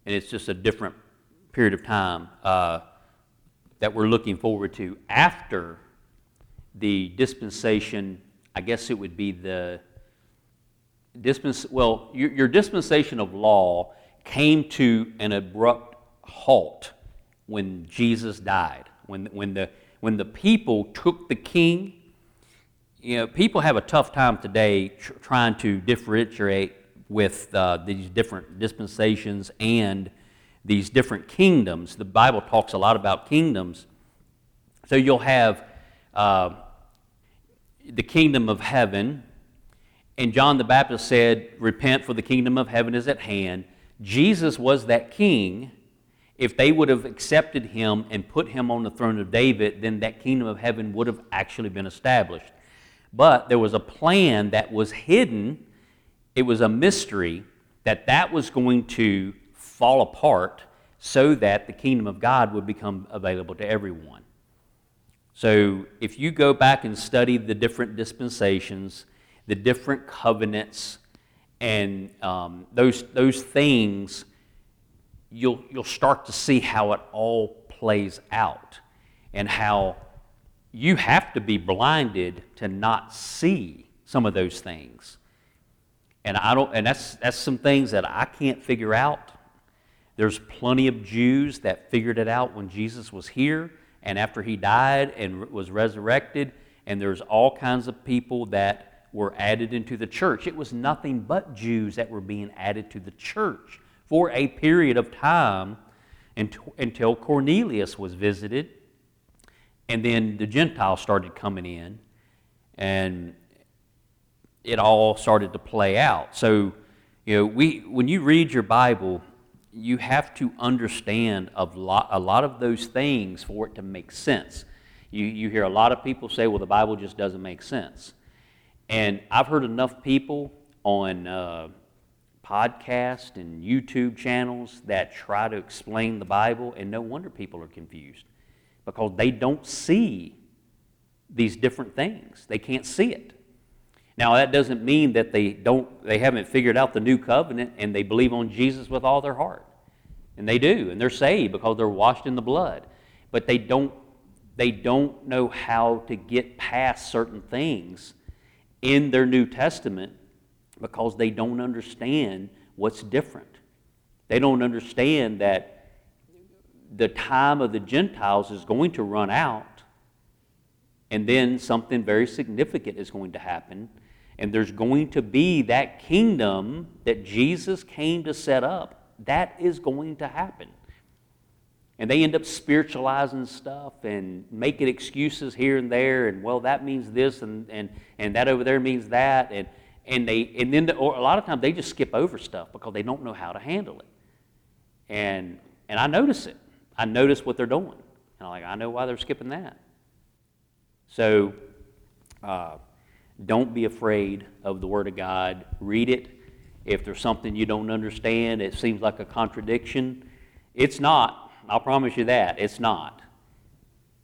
And 0.06 0.14
it's 0.14 0.30
just 0.30 0.48
a 0.48 0.54
different 0.54 0.94
period 1.52 1.74
of 1.74 1.84
time 1.84 2.28
uh, 2.42 2.80
that 3.80 3.94
we're 3.94 4.08
looking 4.08 4.36
forward 4.36 4.72
to 4.74 4.98
after 5.08 5.78
the 6.74 7.08
dispensation. 7.16 8.20
I 8.54 8.60
guess 8.60 8.90
it 8.90 8.98
would 8.98 9.16
be 9.16 9.32
the 9.32 9.80
dispens. 11.20 11.66
Well, 11.70 12.10
your, 12.12 12.30
your 12.32 12.48
dispensation 12.48 13.20
of 13.20 13.34
law 13.34 13.92
came 14.24 14.68
to 14.70 15.12
an 15.18 15.32
abrupt 15.32 15.96
halt 16.22 16.92
when 17.46 17.86
Jesus 17.86 18.40
died. 18.40 18.84
When, 19.06 19.26
when 19.26 19.54
the 19.54 19.70
when 20.04 20.18
the 20.18 20.24
people 20.26 20.84
took 20.92 21.30
the 21.30 21.34
king, 21.34 21.94
you 23.04 23.18
know, 23.18 23.26
people 23.26 23.60
have 23.60 23.76
a 23.76 23.82
tough 23.82 24.12
time 24.12 24.38
today 24.38 24.88
tr- 24.88 25.12
trying 25.20 25.54
to 25.56 25.78
differentiate 25.78 26.74
with 27.10 27.54
uh, 27.54 27.76
these 27.76 28.08
different 28.08 28.58
dispensations 28.58 29.50
and 29.60 30.10
these 30.64 30.88
different 30.88 31.28
kingdoms. 31.28 31.96
The 31.96 32.06
Bible 32.06 32.40
talks 32.40 32.72
a 32.72 32.78
lot 32.78 32.96
about 32.96 33.28
kingdoms. 33.28 33.86
So 34.86 34.96
you'll 34.96 35.18
have 35.18 35.62
uh, 36.14 36.54
the 37.86 38.02
kingdom 38.02 38.48
of 38.48 38.60
heaven, 38.60 39.22
and 40.16 40.32
John 40.32 40.56
the 40.56 40.64
Baptist 40.64 41.06
said, 41.06 41.50
Repent, 41.58 42.06
for 42.06 42.14
the 42.14 42.22
kingdom 42.22 42.56
of 42.56 42.68
heaven 42.68 42.94
is 42.94 43.06
at 43.06 43.20
hand. 43.20 43.64
Jesus 44.00 44.58
was 44.58 44.86
that 44.86 45.10
king 45.10 45.72
if 46.36 46.56
they 46.56 46.72
would 46.72 46.88
have 46.88 47.04
accepted 47.04 47.66
him 47.66 48.06
and 48.10 48.28
put 48.28 48.48
him 48.48 48.70
on 48.70 48.82
the 48.82 48.90
throne 48.90 49.20
of 49.20 49.30
David, 49.30 49.82
then 49.82 50.00
that 50.00 50.20
kingdom 50.20 50.48
of 50.48 50.58
heaven 50.58 50.92
would 50.92 51.06
have 51.06 51.20
actually 51.30 51.68
been 51.68 51.86
established. 51.86 52.50
But 53.14 53.48
there 53.48 53.58
was 53.58 53.74
a 53.74 53.80
plan 53.80 54.50
that 54.50 54.72
was 54.72 54.90
hidden, 54.90 55.64
it 56.34 56.42
was 56.42 56.60
a 56.60 56.68
mystery, 56.68 57.44
that 57.84 58.06
that 58.06 58.32
was 58.32 58.50
going 58.50 58.86
to 58.86 59.34
fall 59.52 60.02
apart 60.02 60.62
so 60.98 61.34
that 61.36 61.66
the 61.66 61.72
kingdom 61.72 62.06
of 62.06 62.18
God 62.18 62.54
would 62.54 62.66
become 62.66 63.06
available 63.10 63.54
to 63.56 63.66
everyone. 63.68 64.22
So 65.34 65.86
if 66.00 66.18
you 66.18 66.30
go 66.30 66.54
back 66.54 66.84
and 66.84 66.96
study 66.96 67.36
the 67.36 67.54
different 67.54 67.96
dispensations, 67.96 69.04
the 69.46 69.54
different 69.54 70.06
covenants, 70.06 70.98
and 71.60 72.10
um, 72.22 72.66
those, 72.72 73.04
those 73.12 73.42
things, 73.42 74.24
you'll, 75.30 75.62
you'll 75.70 75.84
start 75.84 76.26
to 76.26 76.32
see 76.32 76.60
how 76.60 76.92
it 76.92 77.00
all 77.12 77.48
plays 77.68 78.20
out 78.32 78.78
and 79.32 79.48
how 79.48 79.96
you 80.74 80.96
have 80.96 81.32
to 81.32 81.40
be 81.40 81.56
blinded 81.56 82.42
to 82.56 82.66
not 82.66 83.14
see 83.14 83.86
some 84.04 84.26
of 84.26 84.34
those 84.34 84.60
things. 84.60 85.18
And 86.24 86.36
I 86.36 86.52
don't 86.54 86.74
and 86.74 86.84
that's 86.84 87.14
that's 87.16 87.36
some 87.36 87.58
things 87.58 87.92
that 87.92 88.04
I 88.08 88.24
can't 88.24 88.62
figure 88.62 88.92
out. 88.92 89.30
There's 90.16 90.40
plenty 90.40 90.88
of 90.88 91.04
Jews 91.04 91.60
that 91.60 91.90
figured 91.92 92.18
it 92.18 92.26
out 92.26 92.54
when 92.54 92.68
Jesus 92.68 93.12
was 93.12 93.28
here 93.28 93.70
and 94.02 94.18
after 94.18 94.42
he 94.42 94.56
died 94.56 95.14
and 95.16 95.48
was 95.50 95.70
resurrected 95.70 96.50
and 96.86 97.00
there's 97.00 97.20
all 97.20 97.56
kinds 97.56 97.86
of 97.86 98.04
people 98.04 98.46
that 98.46 99.06
were 99.12 99.32
added 99.38 99.72
into 99.72 99.96
the 99.96 100.08
church. 100.08 100.48
It 100.48 100.56
was 100.56 100.72
nothing 100.72 101.20
but 101.20 101.54
Jews 101.54 101.94
that 101.96 102.10
were 102.10 102.20
being 102.20 102.50
added 102.56 102.90
to 102.90 103.00
the 103.00 103.12
church 103.12 103.80
for 104.08 104.30
a 104.32 104.48
period 104.48 104.96
of 104.96 105.12
time 105.12 105.76
until 106.36 107.14
Cornelius 107.14 107.96
was 107.96 108.14
visited 108.14 108.70
and 109.88 110.04
then 110.04 110.36
the 110.36 110.46
Gentiles 110.46 111.00
started 111.00 111.34
coming 111.34 111.66
in 111.66 111.98
and 112.76 113.34
it 114.62 114.78
all 114.78 115.16
started 115.16 115.52
to 115.52 115.58
play 115.58 115.98
out. 115.98 116.34
So, 116.34 116.72
you 117.26 117.36
know, 117.36 117.46
we, 117.46 117.80
when 117.80 118.08
you 118.08 118.22
read 118.22 118.52
your 118.52 118.62
Bible, 118.62 119.22
you 119.72 119.98
have 119.98 120.34
to 120.34 120.52
understand 120.58 121.50
a 121.54 121.64
lot, 121.64 122.08
a 122.10 122.18
lot 122.18 122.44
of 122.44 122.60
those 122.60 122.86
things 122.86 123.42
for 123.42 123.66
it 123.66 123.74
to 123.74 123.82
make 123.82 124.10
sense. 124.10 124.64
You, 125.10 125.26
you 125.26 125.50
hear 125.50 125.64
a 125.64 125.68
lot 125.68 125.92
of 125.92 126.02
people 126.02 126.28
say, 126.28 126.46
well, 126.46 126.58
the 126.58 126.66
Bible 126.66 126.96
just 126.96 127.16
doesn't 127.16 127.42
make 127.42 127.62
sense. 127.62 128.14
And 128.88 129.20
I've 129.30 129.46
heard 129.46 129.64
enough 129.64 130.02
people 130.02 130.52
on 130.82 131.26
uh, 131.26 131.68
podcasts 132.44 133.36
and 133.36 133.62
YouTube 133.62 134.16
channels 134.16 134.82
that 134.86 135.14
try 135.14 135.48
to 135.48 135.56
explain 135.56 136.18
the 136.18 136.24
Bible, 136.24 136.74
and 136.76 136.90
no 136.90 137.00
wonder 137.00 137.30
people 137.30 137.62
are 137.62 137.66
confused 137.66 138.24
because 138.84 139.12
they 139.16 139.30
don't 139.30 139.66
see 139.66 140.36
these 141.30 141.56
different 141.56 141.96
things. 141.96 142.46
They 142.48 142.58
can't 142.58 142.86
see 142.86 143.12
it. 143.12 143.32
Now 144.16 144.34
that 144.34 144.52
doesn't 144.52 144.84
mean 144.84 145.14
that 145.14 145.32
they 145.32 145.52
don't 145.52 146.04
they 146.04 146.18
haven't 146.18 146.46
figured 146.48 146.76
out 146.76 146.92
the 146.92 147.00
new 147.00 147.18
covenant 147.18 147.72
and 147.78 147.94
they 147.94 148.02
believe 148.02 148.32
on 148.32 148.50
Jesus 148.50 148.88
with 148.88 149.04
all 149.04 149.20
their 149.20 149.34
heart. 149.34 149.66
And 150.36 150.48
they 150.48 150.58
do, 150.58 150.90
and 150.90 151.00
they're 151.00 151.10
saved 151.10 151.52
because 151.52 151.76
they're 151.76 151.88
washed 151.88 152.26
in 152.26 152.34
the 152.34 152.42
blood. 152.42 152.86
But 153.30 153.46
they 153.46 153.58
don't 153.58 153.92
they 154.56 154.70
don't 154.70 155.26
know 155.26 155.48
how 155.48 156.04
to 156.06 156.14
get 156.14 156.56
past 156.58 157.10
certain 157.10 157.42
things 157.42 158.14
in 158.82 159.10
their 159.10 159.26
New 159.26 159.46
Testament 159.46 160.12
because 160.80 161.16
they 161.16 161.30
don't 161.30 161.60
understand 161.60 162.50
what's 162.76 163.02
different. 163.02 163.48
They 164.28 164.38
don't 164.38 164.62
understand 164.62 165.40
that 165.40 165.73
the 166.96 167.08
time 167.08 167.60
of 167.60 167.72
the 167.72 167.80
Gentiles 167.80 168.50
is 168.50 168.64
going 168.64 168.92
to 168.92 169.02
run 169.02 169.30
out, 169.30 169.82
and 171.10 171.28
then 171.28 171.58
something 171.58 172.04
very 172.04 172.26
significant 172.26 172.98
is 172.98 173.10
going 173.10 173.32
to 173.32 173.38
happen 173.38 173.88
and 174.38 174.52
there's 174.52 174.72
going 174.72 175.10
to 175.10 175.22
be 175.22 175.62
that 175.62 176.00
kingdom 176.00 176.88
that 177.04 177.24
Jesus 177.24 177.84
came 177.84 178.24
to 178.24 178.34
set 178.34 178.64
up. 178.64 179.12
That 179.26 179.56
is 179.60 179.78
going 179.78 180.16
to 180.16 180.28
happen. 180.28 180.68
And 181.98 182.10
they 182.10 182.24
end 182.24 182.34
up 182.34 182.44
spiritualizing 182.44 183.46
stuff 183.46 183.92
and 184.02 184.44
making 184.50 184.88
excuses 184.88 185.54
here 185.54 185.76
and 185.76 185.90
there, 185.90 186.26
and 186.26 186.42
well, 186.42 186.60
that 186.60 186.84
means 186.84 187.12
this, 187.12 187.42
and, 187.42 187.70
and, 187.70 187.88
and 188.18 188.34
that 188.34 188.48
over 188.48 188.64
there 188.64 188.80
means 188.80 189.08
that. 189.10 189.52
And, 189.52 189.68
and, 190.04 190.28
they, 190.28 190.52
and 190.58 190.74
then, 190.74 190.86
the, 190.86 190.96
or 190.96 191.14
a 191.14 191.20
lot 191.20 191.38
of 191.38 191.46
times, 191.46 191.62
they 191.62 191.70
just 191.70 191.90
skip 191.90 192.12
over 192.12 192.36
stuff 192.36 192.72
because 192.72 192.92
they 192.92 193.04
don't 193.04 193.22
know 193.22 193.32
how 193.32 193.52
to 193.52 193.60
handle 193.60 194.00
it. 194.00 194.06
And, 195.08 195.60
and 195.88 196.00
I 196.00 196.08
notice 196.08 196.46
it. 196.46 196.56
I 196.96 197.04
notice 197.04 197.44
what 197.44 197.56
they're 197.56 197.66
doing. 197.66 197.92
And 198.38 198.46
I'm 198.46 198.48
like, 198.48 198.64
I 198.64 198.74
know 198.74 198.90
why 198.90 199.06
they're 199.06 199.16
skipping 199.16 199.48
that. 199.50 199.78
So, 201.08 201.54
uh, 202.42 202.76
don't 203.44 203.74
be 203.74 203.84
afraid 203.84 204.46
of 204.62 204.80
the 204.80 204.86
Word 204.86 205.08
of 205.08 205.16
God. 205.16 205.64
Read 205.80 206.08
it. 206.08 206.28
If 206.84 207.04
there's 207.04 207.20
something 207.20 207.56
you 207.56 207.66
don't 207.66 207.90
understand, 207.90 208.62
it 208.62 208.74
seems 208.74 209.00
like 209.00 209.18
a 209.18 209.24
contradiction. 209.24 210.28
It's 210.74 211.00
not. 211.00 211.52
I'll 211.68 211.80
promise 211.80 212.16
you 212.16 212.24
that. 212.24 212.58
It's 212.58 212.78
not. 212.78 213.22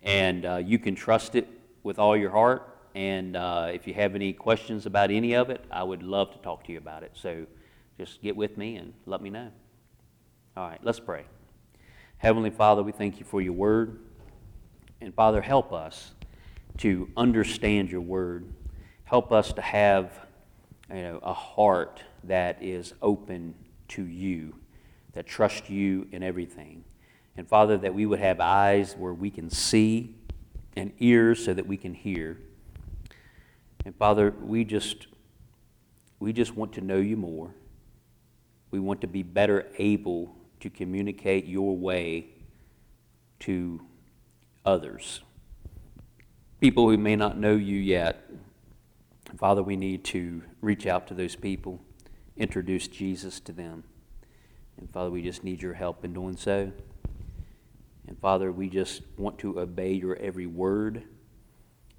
And 0.03 0.45
uh, 0.45 0.57
you 0.57 0.79
can 0.79 0.95
trust 0.95 1.35
it 1.35 1.49
with 1.83 1.99
all 1.99 2.16
your 2.16 2.31
heart. 2.31 2.66
And 2.95 3.37
uh, 3.37 3.71
if 3.73 3.87
you 3.87 3.95
have 3.95 4.14
any 4.14 4.33
questions 4.33 4.87
about 4.87 5.11
any 5.11 5.35
of 5.35 5.51
it, 5.51 5.64
I 5.71 5.83
would 5.83 6.03
love 6.03 6.33
to 6.33 6.39
talk 6.39 6.64
to 6.64 6.73
you 6.73 6.79
about 6.79 7.03
it. 7.03 7.12
So 7.14 7.47
just 7.99 8.21
get 8.23 8.37
with 8.37 8.57
me 8.57 8.77
and 8.77 8.93
let 9.07 9.23
me 9.23 9.31
know. 9.31 9.51
All 10.57 10.68
right, 10.68 10.81
let's 10.83 11.01
pray. 11.01 11.25
Heavenly 12.21 12.51
Father, 12.51 12.83
we 12.83 12.93
thank 12.93 13.18
you 13.18 13.27
for 13.27 13.43
your 13.43 13.53
word. 13.53 13.99
And 15.01 15.12
Father, 15.12 15.43
help 15.43 15.73
us 15.73 16.12
to 16.79 17.11
understand 17.16 17.91
your 17.91 18.01
word 18.01 18.55
help 19.11 19.33
us 19.33 19.53
to 19.53 19.61
have 19.61 20.12
you 20.89 21.03
know, 21.03 21.18
a 21.25 21.35
heart 21.35 22.01
that 22.23 22.62
is 22.62 22.95
open 23.03 23.53
to 23.89 24.05
you, 24.05 24.55
that 25.14 25.27
trusts 25.27 25.68
you 25.68 26.07
in 26.12 26.23
everything. 26.23 26.85
And 27.37 27.49
Father, 27.49 27.77
that 27.79 27.93
we 27.93 28.07
would 28.07 28.21
have 28.21 28.39
eyes 28.39 28.95
where 28.97 29.12
we 29.12 29.29
can 29.29 29.51
see 29.51 30.14
and 30.77 30.93
ears 31.01 31.45
so 31.45 31.53
that 31.53 31.66
we 31.66 31.77
can 31.77 31.93
hear. 31.93 32.39
And 33.85 33.97
Father, 33.97 34.33
we 34.41 34.64
just 34.64 35.09
we 36.21 36.33
just 36.33 36.55
want 36.55 36.75
to 36.75 36.81
know 36.81 36.99
you 36.99 37.16
more. 37.16 37.53
We 38.71 38.79
want 38.79 39.01
to 39.01 39.09
be 39.09 39.25
better 39.25 39.66
able 39.77 40.37
to 40.61 40.70
communicate 40.70 41.46
your 41.46 41.76
way 41.76 42.26
to 43.40 43.80
others. 44.64 45.22
People 46.61 46.90
who 46.90 46.98
may 46.98 47.16
not 47.16 47.38
know 47.38 47.54
you 47.54 47.76
yet, 47.76 48.30
Father, 49.38 49.62
we 49.62 49.76
need 49.76 50.04
to 50.04 50.42
reach 50.61 50.86
out 50.86 51.06
to 51.08 51.14
those 51.14 51.36
people, 51.36 51.80
introduce 52.36 52.86
Jesus 52.88 53.40
to 53.40 53.52
them. 53.52 53.84
And 54.76 54.90
Father, 54.90 55.11
we 55.11 55.22
just 55.22 55.44
need 55.44 55.62
your 55.62 55.74
help 55.74 56.04
in 56.04 56.12
doing 56.12 56.36
so. 56.36 56.72
And 58.06 58.18
Father, 58.18 58.50
we 58.50 58.68
just 58.68 59.02
want 59.16 59.38
to 59.38 59.61
obey 59.61 59.92
your 59.92 60.16
every 60.16 60.46
word. 60.46 61.04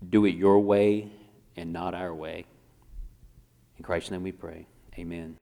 Do 0.08 0.26
it 0.26 0.36
your 0.36 0.60
way 0.60 1.12
and 1.56 1.72
not 1.72 1.94
our 1.94 2.14
way. 2.14 2.46
In 3.78 3.84
Christ's 3.84 4.12
name 4.12 4.24
we 4.24 4.32
pray. 4.32 4.66
Amen. 4.98 5.38